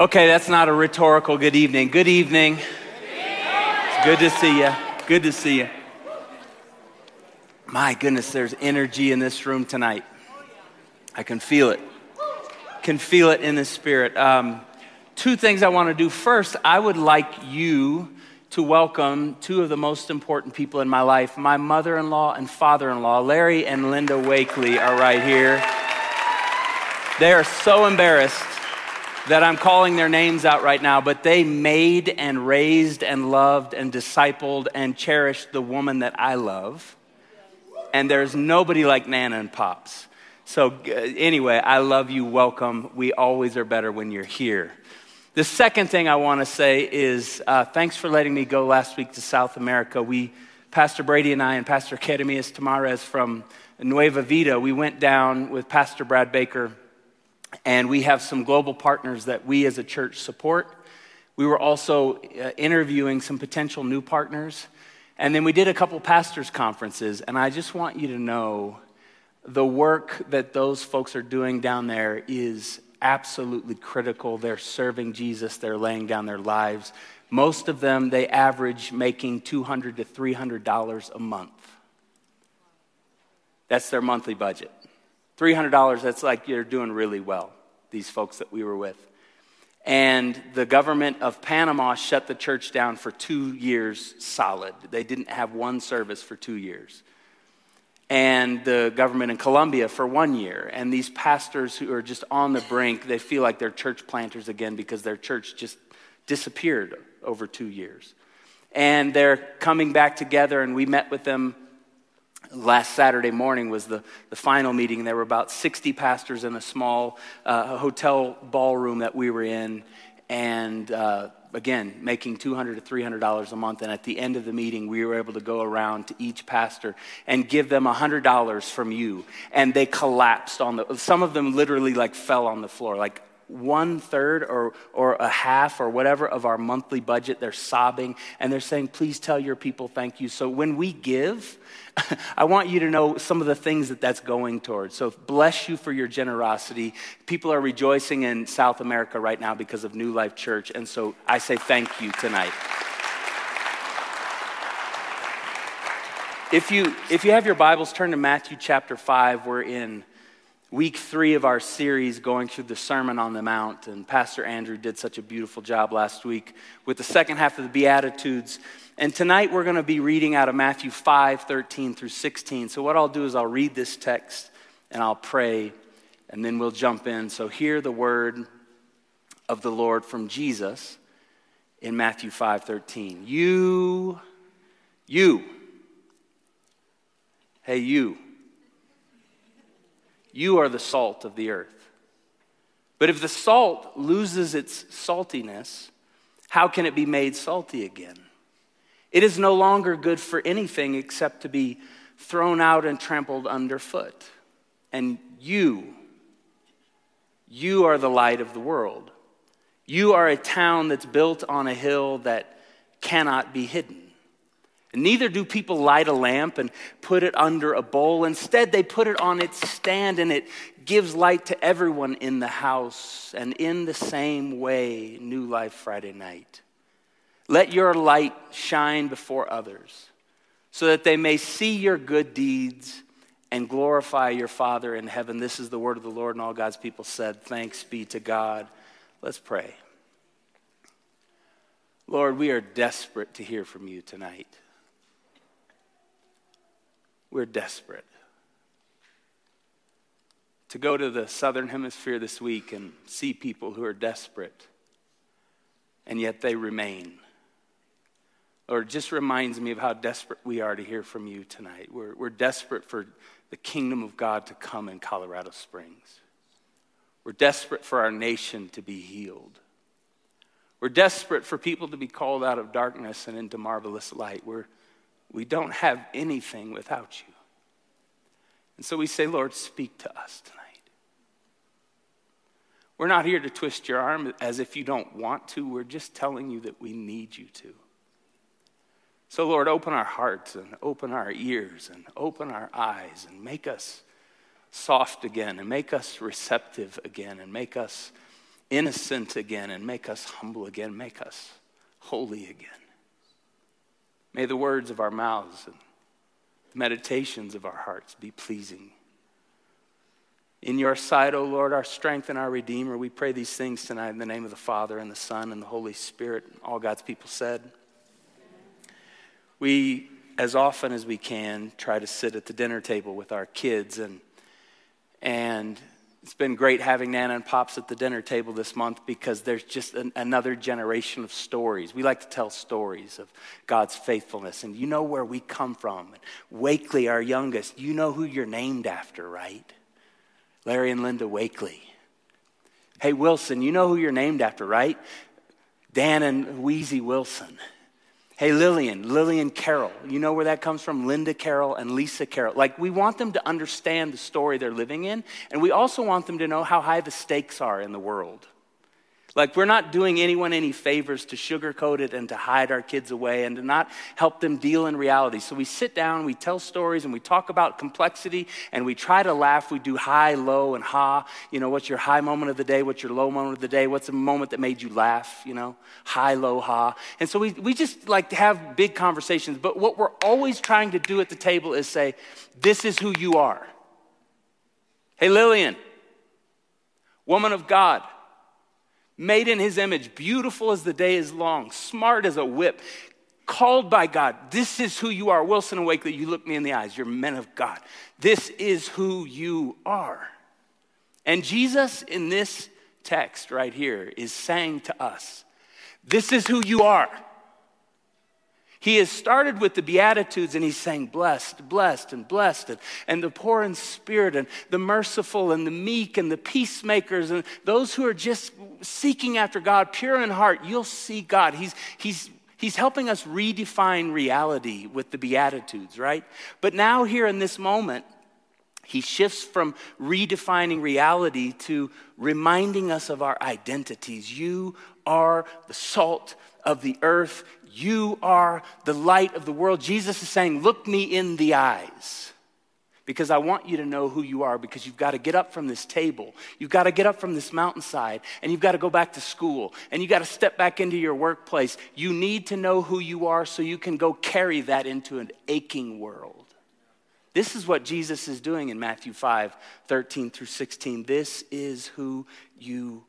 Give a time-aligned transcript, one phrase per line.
[0.00, 1.88] Okay, that's not a rhetorical good evening.
[1.88, 2.56] Good evening.
[2.56, 4.72] It's good to see you.
[5.08, 5.68] Good to see you.
[7.66, 10.04] My goodness, there's energy in this room tonight.
[11.16, 11.80] I can feel it.
[12.84, 14.16] Can feel it in the spirit.
[14.16, 14.60] Um,
[15.16, 16.08] two things I want to do.
[16.08, 18.08] First, I would like you
[18.50, 22.34] to welcome two of the most important people in my life my mother in law
[22.34, 23.18] and father in law.
[23.18, 25.56] Larry and Linda Wakely are right here.
[27.18, 28.57] They are so embarrassed
[29.28, 33.74] that I'm calling their names out right now, but they made and raised and loved
[33.74, 36.96] and discipled and cherished the woman that I love.
[37.92, 40.06] And there's nobody like Nana and Pops.
[40.46, 42.24] So, anyway, I love you.
[42.24, 42.90] Welcome.
[42.94, 44.72] We always are better when you're here.
[45.34, 48.96] The second thing I want to say is uh, thanks for letting me go last
[48.96, 50.02] week to South America.
[50.02, 50.32] We,
[50.70, 53.44] Pastor Brady and I, and Pastor Kedemius Tamares from
[53.78, 56.72] Nueva Vida, we went down with Pastor Brad Baker
[57.64, 60.68] and we have some global partners that we as a church support.
[61.36, 64.66] We were also uh, interviewing some potential new partners.
[65.18, 67.20] And then we did a couple pastors' conferences.
[67.20, 68.78] And I just want you to know
[69.44, 74.38] the work that those folks are doing down there is absolutely critical.
[74.38, 76.92] They're serving Jesus, they're laying down their lives.
[77.30, 81.50] Most of them, they average making 200 to $300 a month.
[83.68, 84.72] That's their monthly budget.
[85.38, 87.52] $300, that's like you're doing really well,
[87.90, 88.96] these folks that we were with.
[89.86, 94.74] And the government of Panama shut the church down for two years solid.
[94.90, 97.02] They didn't have one service for two years.
[98.10, 100.70] And the government in Colombia for one year.
[100.72, 104.48] And these pastors who are just on the brink, they feel like they're church planters
[104.48, 105.78] again because their church just
[106.26, 108.14] disappeared over two years.
[108.72, 111.54] And they're coming back together, and we met with them
[112.52, 115.04] last Saturday morning was the, the final meeting.
[115.04, 119.82] There were about 60 pastors in a small uh, hotel ballroom that we were in.
[120.28, 123.82] And uh, again, making 200 to $300 a month.
[123.82, 126.46] And at the end of the meeting, we were able to go around to each
[126.46, 126.94] pastor
[127.26, 129.24] and give them $100 from you.
[129.52, 132.96] And they collapsed on the, some of them literally like fell on the floor.
[132.96, 137.40] Like one third or, or a half or whatever of our monthly budget.
[137.40, 140.28] They're sobbing and they're saying, please tell your people thank you.
[140.28, 141.58] So when we give,
[142.36, 144.94] I want you to know some of the things that that's going towards.
[144.94, 146.94] So bless you for your generosity.
[147.26, 150.70] People are rejoicing in South America right now because of New Life Church.
[150.74, 152.52] And so I say thank you tonight.
[156.50, 159.44] If you, if you have your Bibles, turn to Matthew chapter 5.
[159.44, 160.02] We're in
[160.70, 163.86] week three of our series going through the Sermon on the Mount.
[163.86, 167.64] And Pastor Andrew did such a beautiful job last week with the second half of
[167.64, 168.58] the Beatitudes.
[168.98, 172.68] And tonight we're going to be reading out of Matthew 5 13 through 16.
[172.68, 174.50] So, what I'll do is I'll read this text
[174.90, 175.72] and I'll pray,
[176.30, 177.30] and then we'll jump in.
[177.30, 178.46] So, hear the word
[179.48, 180.98] of the Lord from Jesus
[181.80, 183.22] in Matthew 5 13.
[183.24, 184.20] You,
[185.06, 185.44] you,
[187.62, 188.18] hey, you,
[190.38, 191.90] you are the salt of the earth.
[193.00, 195.90] But if the salt loses its saltiness,
[196.48, 198.16] how can it be made salty again?
[199.10, 201.80] It is no longer good for anything except to be
[202.18, 204.24] thrown out and trampled underfoot.
[204.92, 205.92] And you,
[207.48, 209.10] you are the light of the world.
[209.86, 212.60] You are a town that's built on a hill that
[213.00, 214.07] cannot be hidden.
[215.02, 216.70] Neither do people light a lamp and
[217.00, 218.24] put it under a bowl.
[218.24, 220.48] Instead, they put it on its stand and it
[220.84, 223.34] gives light to everyone in the house.
[223.36, 226.62] And in the same way, New Life Friday night.
[227.48, 230.06] Let your light shine before others,
[230.70, 233.02] so that they may see your good deeds
[233.50, 235.38] and glorify your Father in heaven.
[235.38, 238.20] This is the word of the Lord, and all God's people said, Thanks be to
[238.20, 238.66] God.
[239.22, 239.74] Let's pray.
[242.06, 244.46] Lord, we are desperate to hear from you tonight.
[247.30, 248.04] We're desperate.
[250.70, 254.66] To go to the southern hemisphere this week and see people who are desperate,
[256.06, 257.18] and yet they remain
[258.68, 261.88] or just reminds me of how desperate we are to hear from you tonight.
[261.90, 263.06] We're, we're desperate for
[263.50, 266.20] the kingdom of God to come in Colorado Springs.
[267.24, 269.58] We're desperate for our nation to be healed.
[270.80, 274.46] We're desperate for people to be called out of darkness and into marvelous light.
[274.46, 274.66] We're,
[275.32, 277.34] we don't have anything without you.
[278.76, 280.58] And so we say, Lord, speak to us tonight.
[282.96, 285.68] We're not here to twist your arm as if you don't want to.
[285.68, 287.74] We're just telling you that we need you to.
[289.28, 293.66] So, Lord, open our hearts and open our ears and open our eyes and make
[293.66, 294.02] us
[294.70, 298.10] soft again and make us receptive again and make us
[298.70, 301.52] innocent again and make us humble again, make us
[302.00, 302.68] holy again.
[304.38, 305.74] May the words of our mouths and
[306.70, 308.92] the meditations of our hearts be pleasing.
[310.62, 314.10] In your sight, O Lord, our strength and our Redeemer, we pray these things tonight
[314.10, 316.44] in the name of the Father and the Son and the Holy Spirit.
[316.62, 317.72] All God's people said.
[319.58, 320.08] We,
[320.38, 323.98] as often as we can, try to sit at the dinner table with our kids
[323.98, 324.20] and
[325.20, 325.80] and
[326.28, 329.62] it's been great having Nana and Pops at the dinner table this month because there's
[329.62, 331.94] just an, another generation of stories.
[331.94, 333.32] We like to tell stories of
[333.66, 336.08] God's faithfulness, and you know where we come from.
[336.50, 339.64] Wakely, our youngest, you know who you're named after, right?
[340.66, 341.80] Larry and Linda Wakely.
[343.00, 344.98] Hey, Wilson, you know who you're named after, right?
[345.94, 347.58] Dan and Wheezy Wilson.
[348.38, 349.90] Hey, Lillian, Lillian Carroll.
[350.08, 351.08] You know where that comes from?
[351.08, 352.54] Linda Carroll and Lisa Carroll.
[352.54, 356.28] Like, we want them to understand the story they're living in, and we also want
[356.28, 358.46] them to know how high the stakes are in the world.
[359.38, 363.12] Like, we're not doing anyone any favors to sugarcoat it and to hide our kids
[363.12, 365.38] away and to not help them deal in reality.
[365.38, 369.22] So we sit down, we tell stories, and we talk about complexity, and we try
[369.22, 369.70] to laugh.
[369.70, 371.24] We do high, low, and ha.
[371.52, 372.82] You know, what's your high moment of the day?
[372.82, 373.86] What's your low moment of the day?
[373.86, 375.40] What's a moment that made you laugh?
[375.46, 376.96] You know, high, low, ha.
[377.20, 379.56] And so we, we just like to have big conversations.
[379.56, 382.16] But what we're always trying to do at the table is say,
[382.60, 383.64] this is who you are.
[385.14, 385.76] Hey, Lillian,
[387.24, 388.02] woman of God
[389.18, 392.80] made in his image, beautiful as the day is long, smart as a whip,
[393.44, 394.36] called by God.
[394.50, 395.42] This is who you are.
[395.42, 396.96] Wilson and Wakely, you look me in the eyes.
[396.96, 397.80] You're men of God.
[398.20, 400.28] This is who you are.
[401.26, 402.70] And Jesus, in this
[403.02, 405.44] text right here, is saying to us,
[406.04, 407.10] This is who you are.
[408.80, 412.78] He has started with the Beatitudes and he's saying, Blessed, blessed, and blessed, and,
[413.08, 417.42] and the poor in spirit, and the merciful, and the meek, and the peacemakers, and
[417.64, 421.54] those who are just seeking after God, pure in heart, you'll see God.
[421.54, 426.24] He's, he's, he's helping us redefine reality with the Beatitudes, right?
[426.60, 428.04] But now, here in this moment,
[428.84, 434.38] he shifts from redefining reality to reminding us of our identities.
[434.38, 437.44] You are the salt of the earth.
[437.72, 439.80] You are the light of the world.
[439.80, 442.32] Jesus is saying, Look me in the eyes
[443.08, 445.50] because I want you to know who you are because you've got to get up
[445.50, 446.34] from this table.
[446.58, 449.20] You've got to get up from this mountainside and you've got to go back to
[449.22, 451.78] school and you've got to step back into your workplace.
[451.94, 455.30] You need to know who you are so you can go carry that into an
[455.48, 456.44] aching world.
[457.32, 459.56] This is what Jesus is doing in Matthew 5
[459.86, 461.04] 13 through 16.
[461.04, 462.26] This is who
[462.58, 463.04] you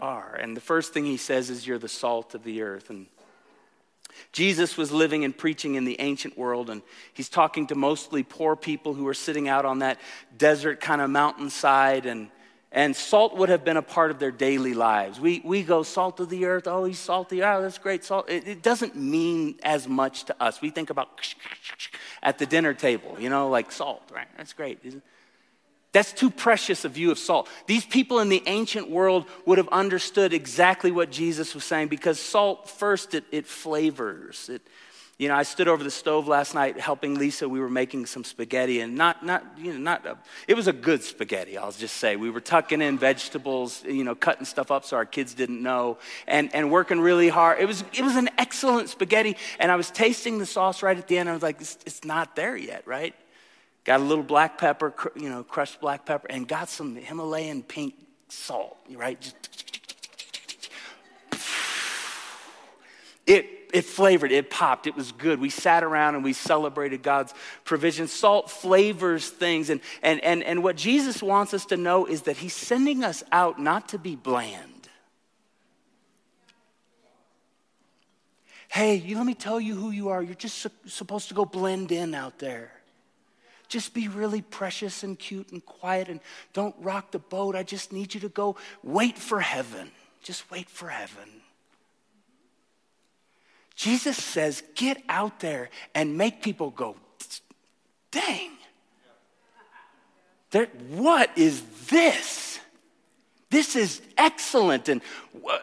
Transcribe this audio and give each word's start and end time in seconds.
are. 0.00 0.34
And 0.34 0.56
the 0.56 0.60
first 0.60 0.92
thing 0.92 1.04
he 1.04 1.16
says 1.16 1.50
is, 1.50 1.66
You're 1.66 1.78
the 1.78 1.88
salt 1.88 2.34
of 2.34 2.44
the 2.44 2.62
earth. 2.62 2.90
And 2.90 3.06
Jesus 4.32 4.76
was 4.76 4.92
living 4.92 5.24
and 5.24 5.36
preaching 5.36 5.74
in 5.74 5.84
the 5.84 6.00
ancient 6.00 6.36
world, 6.36 6.70
and 6.70 6.82
he's 7.12 7.28
talking 7.28 7.66
to 7.68 7.74
mostly 7.74 8.22
poor 8.22 8.56
people 8.56 8.94
who 8.94 9.06
are 9.08 9.14
sitting 9.14 9.48
out 9.48 9.64
on 9.64 9.80
that 9.80 9.98
desert 10.36 10.80
kind 10.80 11.00
of 11.00 11.10
mountainside. 11.10 12.06
And, 12.06 12.28
and 12.70 12.94
salt 12.94 13.36
would 13.36 13.48
have 13.48 13.64
been 13.64 13.76
a 13.76 13.82
part 13.82 14.10
of 14.10 14.18
their 14.18 14.30
daily 14.30 14.74
lives. 14.74 15.18
We, 15.18 15.40
we 15.44 15.62
go, 15.62 15.82
salt 15.82 16.20
of 16.20 16.28
the 16.28 16.44
earth, 16.46 16.68
oh, 16.68 16.84
he's 16.84 16.98
salty, 16.98 17.42
oh, 17.42 17.62
that's 17.62 17.78
great 17.78 18.04
salt. 18.04 18.30
It, 18.30 18.46
it 18.46 18.62
doesn't 18.62 18.94
mean 18.94 19.56
as 19.62 19.88
much 19.88 20.24
to 20.24 20.42
us. 20.42 20.60
We 20.60 20.70
think 20.70 20.90
about 20.90 21.08
at 22.22 22.38
the 22.38 22.46
dinner 22.46 22.74
table, 22.74 23.16
you 23.18 23.30
know, 23.30 23.48
like 23.48 23.72
salt, 23.72 24.02
right? 24.12 24.28
That's 24.36 24.52
great. 24.52 24.78
That's 25.92 26.12
too 26.12 26.30
precious 26.30 26.84
a 26.84 26.88
view 26.88 27.10
of 27.10 27.18
salt. 27.18 27.48
These 27.66 27.84
people 27.84 28.20
in 28.20 28.28
the 28.28 28.42
ancient 28.46 28.88
world 28.88 29.26
would 29.44 29.58
have 29.58 29.68
understood 29.68 30.32
exactly 30.32 30.92
what 30.92 31.10
Jesus 31.10 31.54
was 31.54 31.64
saying 31.64 31.88
because 31.88 32.20
salt, 32.20 32.68
first, 32.68 33.14
it, 33.14 33.24
it 33.32 33.46
flavors. 33.46 34.48
It, 34.48 34.62
you 35.18 35.28
know, 35.28 35.34
I 35.34 35.42
stood 35.42 35.68
over 35.68 35.84
the 35.84 35.90
stove 35.90 36.28
last 36.28 36.54
night 36.54 36.80
helping 36.80 37.18
Lisa. 37.18 37.46
We 37.46 37.60
were 37.60 37.68
making 37.68 38.06
some 38.06 38.24
spaghetti, 38.24 38.80
and 38.80 38.94
not, 38.94 39.22
not, 39.22 39.44
you 39.58 39.72
know, 39.74 39.78
not. 39.78 40.06
A, 40.06 40.16
it 40.48 40.54
was 40.54 40.66
a 40.66 40.72
good 40.72 41.02
spaghetti. 41.02 41.58
I'll 41.58 41.72
just 41.72 41.98
say 41.98 42.16
we 42.16 42.30
were 42.30 42.40
tucking 42.40 42.80
in 42.80 42.96
vegetables, 42.96 43.84
you 43.84 44.02
know, 44.02 44.14
cutting 44.14 44.46
stuff 44.46 44.70
up 44.70 44.86
so 44.86 44.96
our 44.96 45.04
kids 45.04 45.34
didn't 45.34 45.62
know, 45.62 45.98
and 46.26 46.54
and 46.54 46.70
working 46.70 47.00
really 47.00 47.28
hard. 47.28 47.60
It 47.60 47.66
was 47.66 47.84
it 47.92 48.00
was 48.00 48.16
an 48.16 48.30
excellent 48.38 48.88
spaghetti, 48.88 49.36
and 49.58 49.70
I 49.70 49.76
was 49.76 49.90
tasting 49.90 50.38
the 50.38 50.46
sauce 50.46 50.82
right 50.82 50.96
at 50.96 51.06
the 51.06 51.18
end. 51.18 51.28
I 51.28 51.34
was 51.34 51.42
like, 51.42 51.60
it's, 51.60 51.76
it's 51.84 52.02
not 52.02 52.34
there 52.34 52.56
yet, 52.56 52.86
right? 52.86 53.14
Got 53.84 54.00
a 54.00 54.04
little 54.04 54.24
black 54.24 54.58
pepper, 54.58 54.92
you 55.16 55.28
know, 55.28 55.42
crushed 55.42 55.80
black 55.80 56.04
pepper, 56.04 56.26
and 56.28 56.46
got 56.46 56.68
some 56.68 56.96
Himalayan 56.96 57.62
pink 57.62 57.94
salt, 58.28 58.76
right? 58.90 59.20
Just 59.20 59.36
it, 63.26 63.70
it 63.72 63.84
flavored, 63.84 64.32
it 64.32 64.50
popped, 64.50 64.88
it 64.88 64.96
was 64.96 65.12
good. 65.12 65.40
We 65.40 65.50
sat 65.50 65.84
around 65.84 66.16
and 66.16 66.24
we 66.24 66.32
celebrated 66.32 67.02
God's 67.02 67.32
provision. 67.64 68.08
Salt 68.08 68.50
flavors 68.50 69.28
things. 69.28 69.70
And, 69.70 69.80
and, 70.02 70.22
and, 70.24 70.42
and 70.42 70.64
what 70.64 70.76
Jesus 70.76 71.22
wants 71.22 71.54
us 71.54 71.66
to 71.66 71.76
know 71.76 72.06
is 72.06 72.22
that 72.22 72.38
He's 72.38 72.54
sending 72.54 73.04
us 73.04 73.22
out 73.30 73.60
not 73.60 73.90
to 73.90 73.98
be 73.98 74.16
bland. 74.16 74.88
Hey, 78.68 78.96
you, 78.96 79.16
let 79.16 79.26
me 79.26 79.34
tell 79.34 79.60
you 79.60 79.74
who 79.74 79.90
you 79.90 80.08
are. 80.08 80.22
You're 80.22 80.34
just 80.34 80.58
su- 80.58 80.70
supposed 80.86 81.28
to 81.28 81.34
go 81.34 81.44
blend 81.44 81.92
in 81.92 82.14
out 82.14 82.38
there. 82.38 82.72
Just 83.70 83.94
be 83.94 84.08
really 84.08 84.42
precious 84.42 85.04
and 85.04 85.16
cute 85.16 85.52
and 85.52 85.64
quiet 85.64 86.08
and 86.08 86.18
don't 86.52 86.74
rock 86.80 87.12
the 87.12 87.20
boat. 87.20 87.54
I 87.54 87.62
just 87.62 87.92
need 87.92 88.12
you 88.12 88.18
to 88.20 88.28
go 88.28 88.56
wait 88.82 89.16
for 89.16 89.38
heaven. 89.38 89.92
Just 90.24 90.50
wait 90.50 90.68
for 90.68 90.88
heaven. 90.88 91.28
Jesus 93.76 94.16
says, 94.16 94.64
get 94.74 95.00
out 95.08 95.38
there 95.38 95.70
and 95.94 96.18
make 96.18 96.42
people 96.42 96.70
go, 96.70 96.96
dang. 98.10 98.50
what 100.88 101.30
is 101.36 101.62
this? 101.88 102.49
This 103.50 103.74
is 103.74 104.00
excellent. 104.16 104.88
And 104.88 105.02